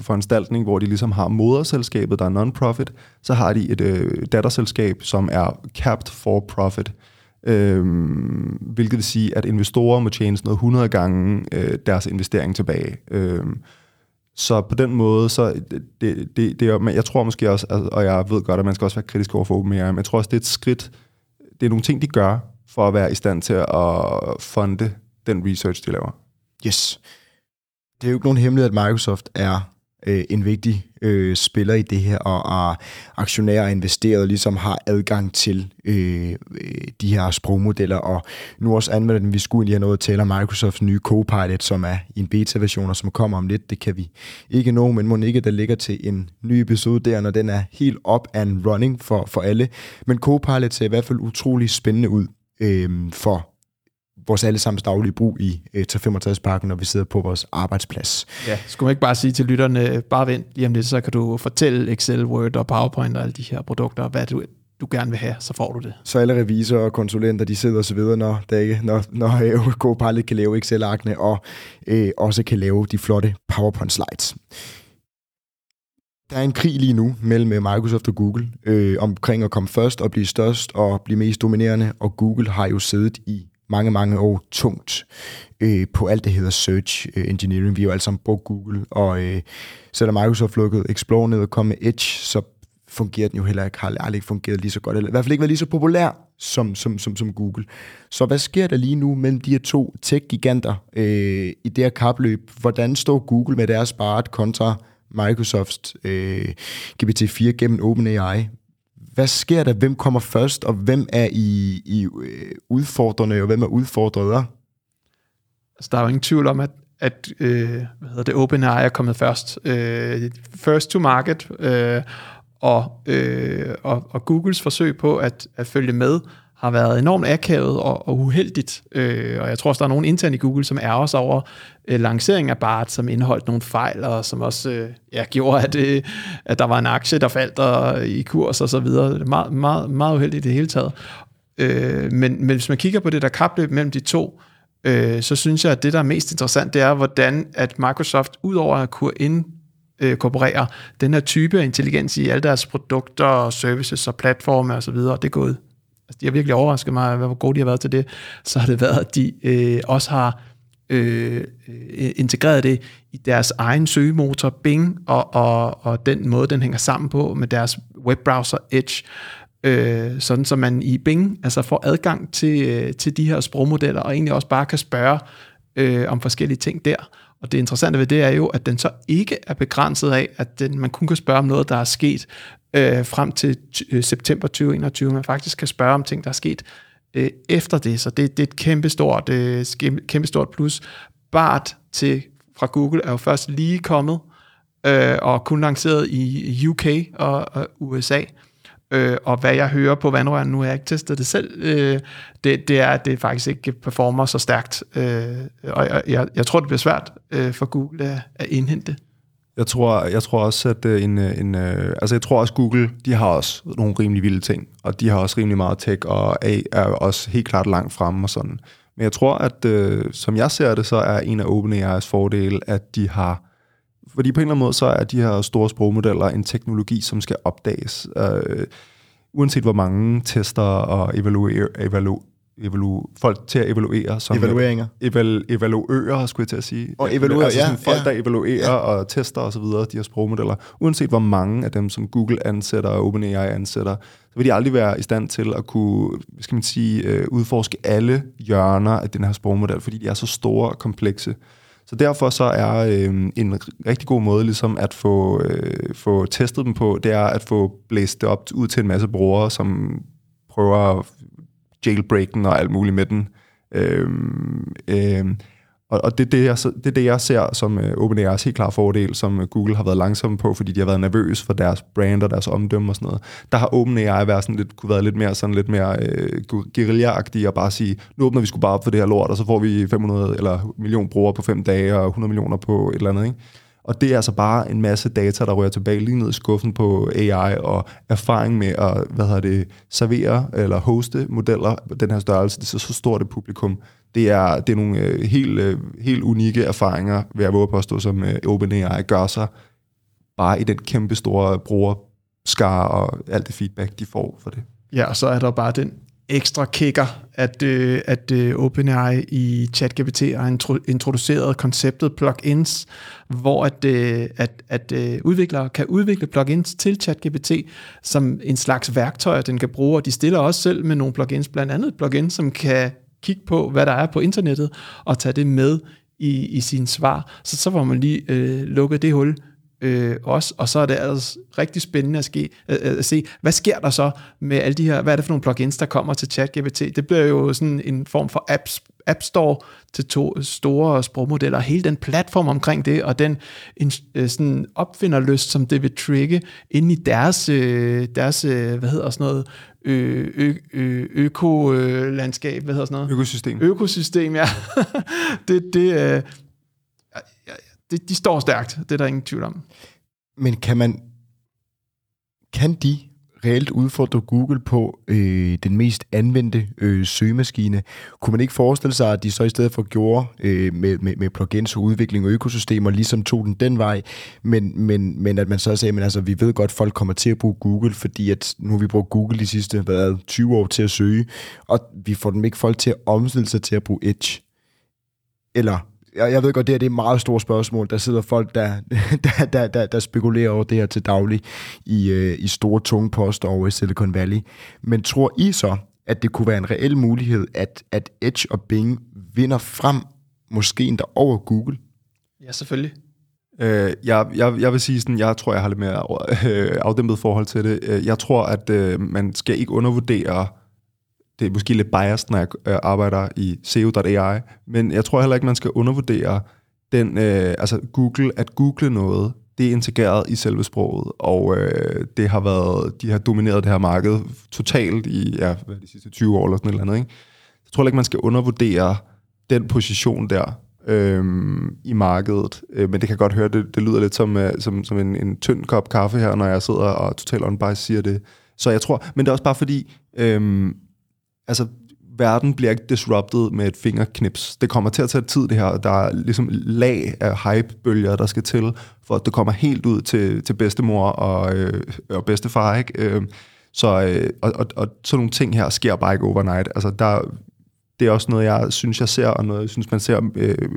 [0.01, 5.03] foranstaltning, hvor de ligesom har moderselskabet, der er non-profit, så har de et øh, datterselskab,
[5.03, 6.93] som er capped for profit.
[7.47, 7.86] øh,
[8.61, 12.97] hvilket vil sige, at investorer må tjene noget 100 gange øh, deres investering tilbage.
[13.11, 13.45] Øh,
[14.36, 17.66] så på den måde, så øh, det, det, det er, men jeg tror måske også,
[17.70, 19.97] altså, og jeg ved godt, at man skal også være kritisk over for OpenAI, men
[19.97, 20.91] jeg tror også, det er et skridt,
[21.61, 22.38] det er nogle ting, de gør,
[22.70, 23.66] for at være i stand til at
[24.40, 24.94] funde
[25.26, 26.16] den research, de laver.
[26.66, 27.00] Yes.
[28.00, 29.70] Det er jo ikke nogen hemmelighed, at Microsoft er
[30.06, 32.76] øh, en vigtig øh, spiller i det her, og, og
[33.16, 36.36] aktionærer og investeret ligesom har adgang til øh, øh
[37.00, 38.22] de her sprogmodeller, og
[38.58, 41.62] nu også anvender den, vi skulle lige have noget at tale om Microsofts nye Copilot,
[41.62, 44.10] som er i en beta-version, og som kommer om lidt, det kan vi
[44.50, 47.62] ikke nå, men må ikke, der ligger til en ny episode der, når den er
[47.70, 49.68] helt up and running for, for alle.
[50.06, 52.26] Men Copilot ser i hvert fald utrolig spændende ud
[52.61, 53.50] øh, for
[54.26, 58.26] vores allesammens daglige brug i øh, 65-pakken, når vi sidder på vores arbejdsplads.
[58.46, 61.12] Ja, skulle man ikke bare sige til lytterne, bare vent lige om lidt, så kan
[61.12, 64.42] du fortælle Excel, Word og PowerPoint og alle de her produkter, hvad du,
[64.80, 65.92] du gerne vil have, så får du det.
[66.04, 69.40] Så alle revisorer og konsulenter, de sidder og så videre, når, der ikke, når, når
[69.42, 71.44] øh, Copilot kan lave Excel-arkene, og
[71.86, 74.36] øh, også kan lave de flotte PowerPoint-slides.
[76.31, 79.68] Der er en krig lige nu mellem øh, Microsoft og Google øh, omkring at komme
[79.68, 83.91] først og blive størst og blive mest dominerende, og Google har jo siddet i mange,
[83.91, 85.07] mange år tungt
[85.61, 87.76] øh, på alt, det hedder search øh, engineering.
[87.76, 89.43] Vi har jo alle sammen brugt Google, og øh,
[89.93, 92.43] selvom Microsoft lukkede Explore ned og kom med Edge, så
[92.89, 95.24] fungerer den jo heller ikke, har aldrig ikke fungeret lige så godt, eller i hvert
[95.24, 97.64] fald ikke været lige så populær som, som, som, som Google.
[98.11, 101.91] Så hvad sker der lige nu mellem de her to tech-giganter øh, i det her
[101.91, 102.51] kapløb?
[102.61, 104.76] Hvordan står Google med deres sparet kontra
[105.11, 106.54] Microsoft øh,
[107.02, 108.48] GPT-4 gennem OpenAI?
[109.14, 109.72] Hvad sker der?
[109.72, 114.44] Hvem kommer først, og hvem er i, i øh, udfordrende, og hvem er udfordrede?
[115.76, 118.88] Altså, der er jo ingen tvivl om, at, at øh, hvad hedder det, OpenAI er
[118.88, 119.58] kommet først.
[119.64, 122.02] Øh, first to market, øh,
[122.61, 126.20] og, øh, og, og Googles forsøg på at, at følge med
[126.61, 128.82] har været enormt akavet og, og uheldigt.
[128.92, 131.40] Øh, og jeg tror også, der er nogen internt i Google, som er sig over
[131.88, 135.74] øh, lanceringen af BART, som indeholdt nogle fejl, og som også øh, ja, gjorde, at,
[135.74, 136.02] øh,
[136.44, 139.14] at der var en aktie, der faldt og, øh, i kurs og så videre.
[139.14, 140.92] Det er meget, meget, meget uheldigt i det hele taget.
[141.58, 144.40] Øh, men, men hvis man kigger på det der kapløb mellem de to,
[144.84, 148.32] øh, så synes jeg, at det, der er mest interessant, det er, hvordan at Microsoft,
[148.42, 149.44] udover at kunne ind
[150.00, 150.66] øh, inkorporere
[151.00, 155.28] den her type af intelligens i alle deres produkter, services og platforme osv., og det
[155.28, 155.56] er gået
[156.11, 158.06] altså de har virkelig overrasket mig, hvor gode de har været til det,
[158.44, 160.42] så har det været, at de øh, også har
[160.90, 162.82] øh, øh, integreret det
[163.12, 167.48] i deres egen søgemotor Bing, og, og, og den måde, den hænger sammen på med
[167.48, 169.04] deres webbrowser Edge,
[169.64, 174.00] øh, sådan så man i Bing altså får adgang til, øh, til de her sprogmodeller,
[174.00, 175.18] og egentlig også bare kan spørge
[175.76, 176.96] øh, om forskellige ting der.
[177.42, 180.58] Og det interessante ved det er jo, at den så ikke er begrænset af, at
[180.58, 182.26] den, man kun kan spørge om noget, der er sket
[182.74, 183.56] øh, frem til
[183.92, 185.12] øh, september 2021.
[185.12, 186.62] Man faktisk kan spørge om ting, der er sket
[187.14, 188.00] øh, efter det.
[188.00, 189.66] Så det, det er et kæmpestort, øh,
[190.08, 190.80] kæmpestort plus.
[191.30, 192.22] BART til,
[192.56, 194.18] fra Google er jo først lige kommet,
[194.86, 198.22] øh, og kun lanceret i UK og, og USA.
[198.92, 202.00] Øh, og hvad jeg hører på vandrøren, nu har jeg ikke testet det selv, øh,
[202.44, 204.84] det, det er, at det faktisk ikke performer så stærkt.
[204.96, 208.96] Øh, og jeg, jeg, jeg tror, det bliver svært øh, for Google at, at indhente.
[209.61, 212.54] Jeg tror, jeg tror også, at øh, en, øh, en, øh, altså jeg tror også
[212.54, 215.98] Google, de har også nogle rimelig vilde ting, og de har også rimelig meget tech,
[216.04, 218.58] og A er også helt klart langt fremme og sådan.
[218.96, 222.61] Men jeg tror, at øh, som jeg ser det, så er en af OpenAI's fordele,
[222.66, 223.42] at de har,
[224.14, 227.20] fordi på en eller anden måde, så er de her store sprogmodeller en teknologi, som
[227.20, 228.08] skal opdages.
[228.16, 228.66] Øh,
[229.32, 232.18] uanset hvor mange tester og evaluer, evalu,
[232.59, 234.20] evalu, folk til at evaluere.
[234.20, 234.86] Som Evalueringer.
[235.01, 236.94] Eval, evaluører, skulle jeg til at sige.
[236.98, 238.76] Og evaluere, altså sådan ja, folk, der evaluerer ja.
[238.76, 240.55] og tester osv., de her sprogmodeller.
[240.80, 244.72] Uanset hvor mange af dem, som Google ansætter og OpenAI ansætter, så vil de aldrig
[244.72, 249.24] være i stand til at kunne, skal man sige, øh, udforske alle hjørner af den
[249.24, 251.34] her sprogmodel, fordi de er så store og komplekse.
[251.86, 256.64] Så derfor så er øh, en rigtig god måde ligesom at få, øh, få testet
[256.64, 259.98] dem på, det er at få blæst det op ud til en masse brugere, som
[260.51, 261.07] prøver
[261.87, 263.28] jailbreaken og alt muligt med den.
[263.74, 265.37] Øhm, øhm,
[265.91, 268.57] Og, og det, er det, jeg, det er det, jeg ser som øh, OpenAI's helt
[268.57, 271.53] klare fordel, som øh, Google har været langsomme på, fordi de har været nervøse for
[271.53, 273.22] deres brand og deres omdømme og sådan noget.
[273.53, 276.43] Der har OpenAI været sådan lidt, kunne være lidt mere, sådan lidt mere øh,
[276.74, 277.11] guerilla
[277.49, 279.47] og bare sige, nu åbner vi sgu bare op for det her lort, og så
[279.47, 283.11] får vi 500 eller million brugere på fem dage og 100 millioner på et eller
[283.11, 283.24] andet.
[283.24, 283.39] Ikke?
[283.85, 286.72] Og det er altså bare en masse data, der rører tilbage lige ned i skuffen
[286.72, 292.11] på AI og erfaring med at hvad hedder det, servere eller hoste modeller på den
[292.11, 292.61] her størrelse.
[292.61, 293.78] Det er så stort et publikum.
[294.14, 297.70] Det er, det er nogle øh, helt, øh, helt unikke erfaringer, vil jeg våge at
[297.70, 299.47] påstå, som øh, OpenAI gør sig
[300.37, 304.62] bare i den kæmpe store brugerskare og alt det feedback, de får for det.
[304.93, 305.93] Ja, og så er der bare den
[306.28, 307.07] ekstra kicker,
[307.41, 312.86] at, øh, at øh, OpenAI i ChatGPT har intro, introduceret konceptet plugins,
[313.28, 317.53] hvor at, øh, at, at øh, udviklere kan udvikle plugins til ChatGPT
[318.03, 321.49] som en slags værktøj, den kan bruge, og de stiller også selv med nogle plugins,
[321.49, 322.91] blandt andet et plugin, som kan
[323.22, 324.70] kigge på, hvad der er på internettet,
[325.05, 325.78] og tage det med
[326.18, 327.41] i, i sine svar.
[327.45, 329.36] Så så var man lige øh, lukket det hul
[329.81, 333.53] øh, også, og så er det altså rigtig spændende at, ske, øh, at se, hvad
[333.53, 334.11] sker der så
[334.41, 336.83] med alle de her, hvad er det for nogle plugins, der kommer til ChatGPT?
[336.97, 339.57] Det bliver jo sådan en form for apps, App Store
[339.93, 343.37] til to store sprogmodeller, hele den platform omkring det, og den
[343.76, 349.11] en, øh, sådan opfinderlyst, som det vil trigge ind i deres, øh, deres hvad hedder
[349.11, 349.47] sådan noget,
[349.85, 353.12] ø, ø, økolandskab, hvad hedder sådan noget?
[353.12, 353.59] Økosystem.
[353.61, 354.49] Økosystem, ja.
[355.49, 356.22] det, det, øh,
[357.91, 359.62] det, de står stærkt, det er der ingen tvivl om.
[360.36, 361.03] Men kan man,
[362.53, 362.99] kan de
[363.45, 367.82] reelt udfordre Google på øh, den mest anvendte øh, søgemaskine.
[368.20, 371.16] Kunne man ikke forestille sig, at de så i stedet for gjorde øh, med, med,
[371.16, 374.03] med plugins og udvikling og økosystemer, ligesom tog den den vej,
[374.43, 377.14] men, men, men at man så sagde, at altså, vi ved godt, at folk kommer
[377.14, 380.57] til at bruge Google, fordi at nu har vi brugt Google de sidste hvad, 20
[380.57, 381.26] år til at søge,
[381.66, 384.43] og vi får dem ikke folk til at omstille sig til at bruge Edge.
[385.55, 387.86] Eller jeg, jeg ved godt, det, her, det er et meget stort spørgsmål.
[387.90, 388.72] Der sidder folk, der,
[389.24, 391.40] der, der, der, der spekulerer over det her til daglig
[391.86, 394.38] i, øh, i store, tunge poster over i Silicon Valley.
[394.82, 398.61] Men tror I så, at det kunne være en reel mulighed, at, at Edge og
[398.62, 399.00] Bing
[399.34, 399.96] vinder frem,
[400.50, 401.76] måske endda over Google?
[402.44, 402.92] Ja, selvfølgelig.
[403.61, 406.02] Øh, jeg, jeg, jeg vil sige sådan, jeg tror, jeg har lidt mere
[406.50, 407.80] øh, afdæmpet forhold til det.
[407.82, 410.46] Øh, jeg tror, at øh, man skal ikke undervurdere
[411.41, 415.34] det er måske lidt biased, når jeg øh, arbejder i SEO.ai, men jeg tror heller
[415.34, 416.41] ikke, man skal undervurdere
[416.93, 422.07] den, øh, altså Google, at google noget, det er integreret i selve sproget, og øh,
[422.16, 424.20] det har været, de har domineret det her marked
[424.51, 426.97] totalt i ja, hvad de sidste 20 år eller sådan et eller andet.
[426.97, 427.11] Ikke?
[427.64, 428.97] Jeg tror ikke, man skal undervurdere
[429.51, 430.53] den position der
[430.86, 431.24] øh,
[431.84, 434.84] i markedet, øh, men det kan godt høre, det, det lyder lidt som, øh, som,
[434.84, 438.22] som en, en tynd kop kaffe her, når jeg sidder og totalt on siger det.
[438.57, 440.70] Så jeg tror, men det er også bare fordi, øh,
[441.51, 441.66] altså,
[442.18, 444.57] verden bliver ikke disrupted med et fingerknips.
[444.57, 445.76] Det kommer til at tage tid, det her.
[445.76, 448.72] Der er ligesom lag af hypebølger, der skal til,
[449.03, 452.92] for at det kommer helt ud til, til bedstemor og, øh, og bedstefar, ikke?
[452.98, 453.22] Øh,
[453.72, 456.68] så, øh, og, og, og sådan nogle ting her sker bare ikke overnight.
[456.74, 457.20] Altså, der,
[458.01, 460.68] det er også noget, jeg synes, jeg ser, og noget, jeg synes, man ser øh,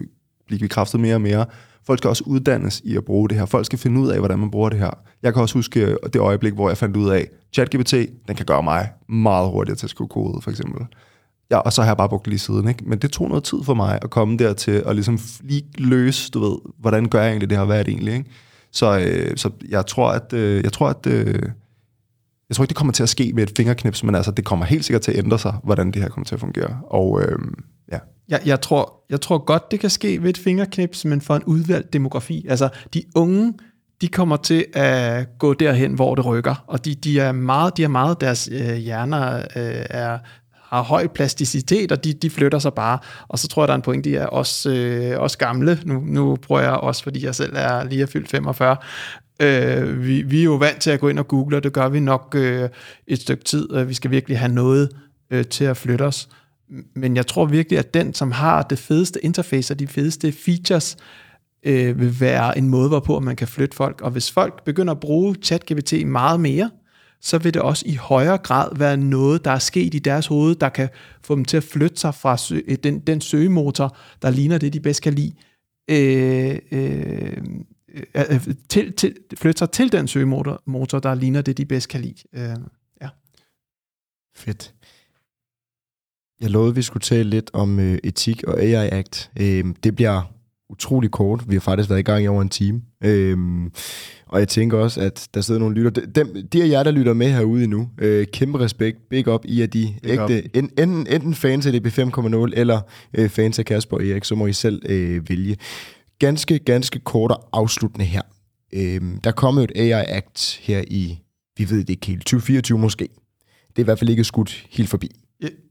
[0.47, 1.45] blive bekræftet mere og mere.
[1.85, 3.45] Folk skal også uddannes i at bruge det her.
[3.45, 4.91] Folk skal finde ud af, hvordan man bruger det her.
[5.23, 7.93] Jeg kan også huske øh, det øjeblik, hvor jeg fandt ud af, ChatGPT,
[8.27, 10.85] den kan gøre mig meget hurtigere til at skrive kode, for eksempel.
[11.51, 12.83] Ja, og så har jeg bare brugt det lige siden, ikke?
[12.85, 16.39] Men det tog noget tid for mig at komme dertil og ligesom lige løse, du
[16.39, 18.29] ved, hvordan gør jeg egentlig det her, hvad er det egentlig, ikke?
[18.71, 21.41] Så, øh, så jeg tror, at, øh, jeg tror, at øh,
[22.49, 24.65] jeg tror ikke, det kommer til at ske med et fingerknips, men altså, det kommer
[24.65, 26.79] helt sikkert til at ændre sig, hvordan det her kommer til at fungere.
[26.89, 27.39] Og øh.
[28.29, 31.43] Jeg, jeg, tror, jeg tror godt, det kan ske ved et fingerknips, men for en
[31.43, 32.45] udvalgt demografi.
[32.49, 33.53] Altså, de unge,
[34.01, 37.83] de kommer til at gå derhen, hvor det rykker, og de, de er meget, de
[37.83, 40.17] er meget deres øh, hjerner øh, er
[40.73, 42.99] har høj plasticitet, og de, de flytter sig bare.
[43.27, 45.79] Og så tror jeg, der er en point, de er også, øh, også gamle.
[45.85, 48.77] Nu, nu prøver jeg også, fordi jeg selv er lige er fyldt 45.
[49.39, 51.89] Øh, vi, vi er jo vant til at gå ind og google, og det gør
[51.89, 52.69] vi nok øh,
[53.07, 53.83] et stykke tid.
[53.83, 54.89] Vi skal virkelig have noget
[55.31, 56.29] øh, til at flytte os.
[56.93, 60.97] Men jeg tror virkelig, at den, som har det fedeste interface og de fedeste features,
[61.63, 64.01] øh, vil være en måde, hvorpå man kan flytte folk.
[64.01, 66.71] Og hvis folk begynder at bruge ChatGPT meget mere,
[67.21, 70.55] så vil det også i højere grad være noget, der er sket i deres hoved,
[70.55, 70.89] der kan
[71.21, 74.73] få dem til at flytte sig fra sø- øh, den, den søgemotor, der ligner det,
[74.73, 75.33] de bedst kan lide,
[75.89, 77.37] øh, øh,
[77.93, 81.89] øh, øh, til, til, flytte sig til den søgemotor, motor, der ligner det, de bedst
[81.89, 82.15] kan lide.
[82.33, 82.55] Øh,
[83.01, 83.09] ja.
[84.35, 84.73] Fedt.
[86.43, 89.31] Jeg lovede, at vi skulle tale lidt om øh, etik og AI Act.
[89.39, 90.21] Øh, det bliver
[90.69, 91.43] utrolig kort.
[91.47, 92.81] Vi har faktisk været i gang i over en time.
[93.03, 93.71] Øhm,
[94.27, 96.01] og jeg tænker også, at der sidder nogle lytter.
[96.15, 99.09] Dem, de af jer, der lytter med herude nu, øh, kæmpe respekt.
[99.09, 102.81] Big up i, at de Big ægte, en, enten, enten fans af DB 5.0 eller
[103.13, 105.57] øh, fans af Kasper og Erik, så må I selv øh, vælge.
[106.19, 108.21] Ganske, ganske kort og afsluttende her.
[108.73, 111.19] Øhm, der kommer jo et AI Act her i,
[111.57, 113.07] vi ved det ikke helt, 2024 måske.
[113.69, 115.09] Det er i hvert fald ikke skudt helt forbi.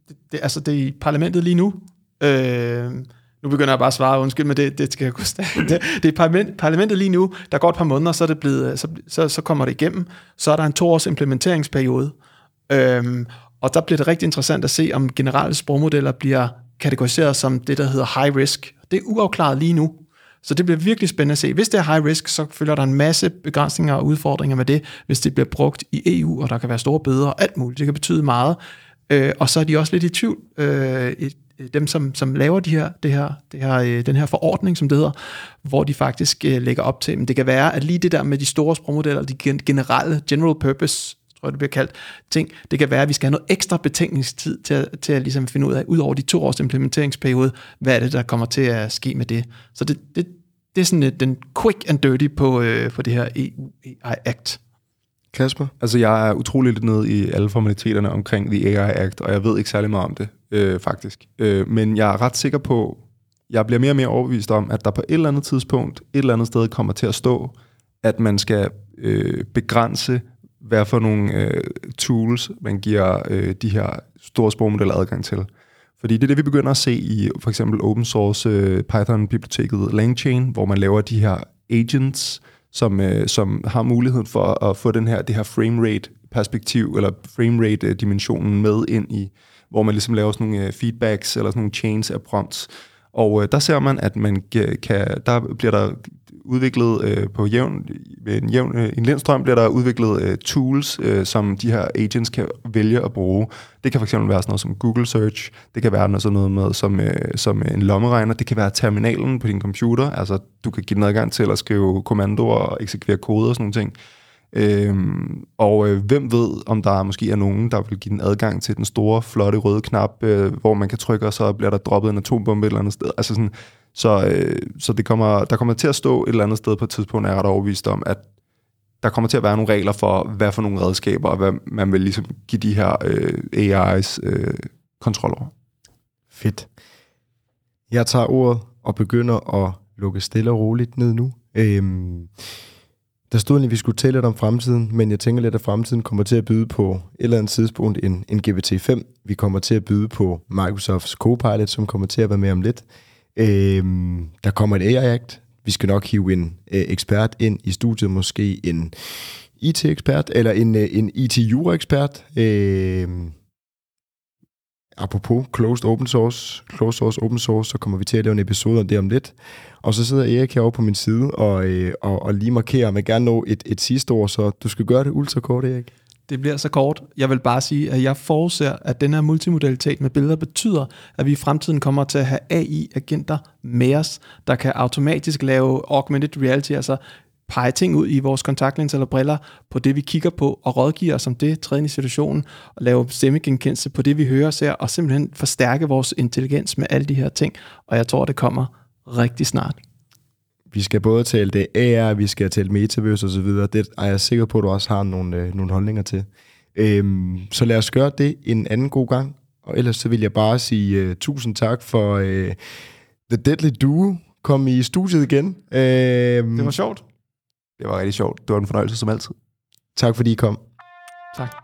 [0.09, 1.75] Det, det, altså, det er i parlamentet lige nu.
[2.23, 2.91] Øh,
[3.43, 5.27] nu begynder jeg bare at svare, undskyld, men det, det skal jeg kunne
[5.69, 7.35] det, det er parlament, parlamentet lige nu.
[7.53, 9.73] Der går et par måneder, så, er det blevet, øh, så, så, så kommer det
[9.73, 10.07] igennem.
[10.37, 12.13] Så er der en toårs implementeringsperiode.
[12.73, 13.27] Øh,
[13.61, 16.49] og der bliver det rigtig interessant at se, om generelle sprogmodeller bliver
[16.81, 18.75] kategoriseret som det, der hedder high risk.
[18.91, 19.95] Det er uafklaret lige nu.
[20.43, 21.55] Så det bliver virkelig spændende at se.
[21.55, 24.85] Hvis det er high risk, så følger der en masse begrænsninger og udfordringer med det,
[25.07, 27.79] hvis det bliver brugt i EU, og der kan være store bøder og alt muligt.
[27.79, 28.57] Det kan betyde meget.
[29.13, 31.13] Øh, og så er de også lidt i tvivl, øh,
[31.75, 34.89] dem som, som laver de her, det her, det her, øh, den her forordning, som
[34.89, 35.11] det hedder,
[35.63, 37.19] hvor de faktisk øh, lægger op til.
[37.19, 39.35] Men det kan være, at lige det der med de store sprogmodeller, de
[39.67, 41.93] generelle general purpose tror jeg, det bliver kaldt,
[42.31, 42.49] ting.
[42.71, 45.49] Det kan være, at vi skal have noget ekstra betænkningstid til at, til at ligesom
[45.49, 48.63] finde ud af, ud over de to års implementeringsperiode, hvad er det, der kommer til
[48.63, 49.45] at ske med det.
[49.75, 50.27] Så det, det,
[50.75, 53.71] det er sådan øh, den quick and dirty på, øh, på det her EU
[54.05, 54.61] AI Act.
[55.35, 55.67] Kasper?
[55.81, 59.45] Altså, jeg er utrolig lidt nede i alle formaliteterne omkring The AI Act, og jeg
[59.45, 61.25] ved ikke særlig meget om det, øh, faktisk.
[61.39, 62.99] Øh, men jeg er ret sikker på,
[63.51, 66.19] jeg bliver mere og mere overbevist om, at der på et eller andet tidspunkt, et
[66.19, 67.51] eller andet sted kommer til at stå,
[68.03, 68.69] at man skal
[68.99, 70.21] øh, begrænse
[70.61, 71.63] hvad for nogle øh,
[71.99, 75.39] tools, man giver øh, de her store sprogmodeller adgang til.
[76.01, 79.95] Fordi det er det, vi begynder at se i for eksempel open source øh, Python-biblioteket
[79.95, 81.37] LangChain, hvor man laver de her
[81.71, 87.11] agents, som, øh, som har muligheden for at få den her, det her framerate-perspektiv, eller
[87.29, 89.31] framerate-dimensionen øh, med ind i,
[89.71, 92.69] hvor man ligesom laver sådan nogle øh, feedbacks, eller sådan nogle chains af prompts.
[93.15, 95.93] Og øh, der ser man, at man øh, kan, der bliver der
[96.45, 97.89] udviklet øh, på jævn,
[98.27, 102.31] en, jævn, øh, en lindstrøm bliver der udviklet øh, tools, øh, som de her agents
[102.31, 103.47] kan vælge at bruge.
[103.85, 106.51] Det kan fx være sådan noget som Google Search, det kan være noget sådan noget
[106.51, 110.71] med som, øh, som en lommeregner, det kan være terminalen på din computer, altså du
[110.71, 113.93] kan give den adgang til at skrive kommandoer og eksekvere kode og sådan nogle ting.
[114.53, 118.63] Øhm, og øh, hvem ved, om der måske er nogen, der vil give den adgang
[118.63, 121.79] til den store, flotte røde knap, øh, hvor man kan trykke, og så bliver der
[121.79, 123.11] droppet en atombombe et eller andet sted.
[123.17, 123.51] Altså sådan,
[123.95, 126.85] så, øh, så det kommer, der kommer til at stå et eller andet sted på
[126.85, 128.19] et tidspunkt, er jeg ret overbevist om, at
[129.03, 131.93] der kommer til at være nogle regler for, hvad for nogle redskaber, og hvad man
[131.93, 134.55] vil ligesom give de her øh, AI's øh,
[135.01, 135.47] kontrol over.
[136.31, 136.69] Fedt.
[137.93, 141.33] Jeg tager ordet og begynder at lukke stille og roligt ned nu.
[141.55, 142.29] Øhm,
[143.33, 145.61] der stod egentlig, at vi skulle tale lidt om fremtiden, men jeg tænker lidt, at
[145.61, 149.23] fremtiden kommer til at byde på et eller andet tidspunkt en, en GPT-5.
[149.25, 152.63] Vi kommer til at byde på Microsofts Copilot, som kommer til at være med om
[152.63, 152.85] lidt.
[153.39, 153.85] Øh,
[154.45, 155.43] der kommer et AI-act.
[155.65, 158.93] Vi skal nok hive en øh, ekspert ind i studiet, måske en
[159.57, 162.25] IT-ekspert, eller en, øh, en IT-jura-ekspert.
[162.37, 163.33] Øhm,
[164.97, 168.39] apropos closed open source, closed source, open source, så kommer vi til at lave en
[168.39, 169.35] episode om det om lidt.
[169.83, 172.95] Og så sidder Erik herovre på min side og, øh, og, og lige markerer, at
[172.95, 175.93] jeg gerne nå et, et sidste ord, så du skal gøre det ultra kort, Erik.
[176.29, 177.03] Det bliver så kort.
[177.17, 180.87] Jeg vil bare sige, at jeg forudser, at den her multimodalitet med billeder betyder,
[181.19, 185.83] at vi i fremtiden kommer til at have AI-agenter med os, der kan automatisk lave
[185.89, 186.97] augmented reality, altså
[187.49, 189.37] pege ting ud i vores kontaktlinser eller briller
[189.71, 192.45] på det, vi kigger på, og rådgiver os om det, træde i situationen,
[192.75, 196.87] og lave stemmegenkendelse på det, vi hører og ser, og simpelthen forstærke vores intelligens med
[196.91, 197.55] alle de her ting.
[197.87, 198.67] Og jeg tror, det kommer
[199.07, 199.77] rigtig snart.
[200.73, 203.47] Vi skal både tale det AR, vi skal tale metaverse osv.
[203.47, 206.25] Det er jeg sikker på, at du også har nogle, øh, nogle holdninger til.
[206.77, 209.37] Øhm, så lad os gøre det en anden god gang.
[209.63, 212.53] Og ellers så vil jeg bare sige uh, tusind tak for uh,
[213.31, 214.17] The Deadly Duo.
[214.43, 215.47] Kom i studiet igen.
[215.73, 217.05] Øhm, det var sjovt.
[217.79, 218.41] Det var rigtig sjovt.
[218.41, 219.35] Det var en fornøjelse som altid.
[219.97, 220.59] Tak fordi I kom.
[221.37, 221.62] Tak.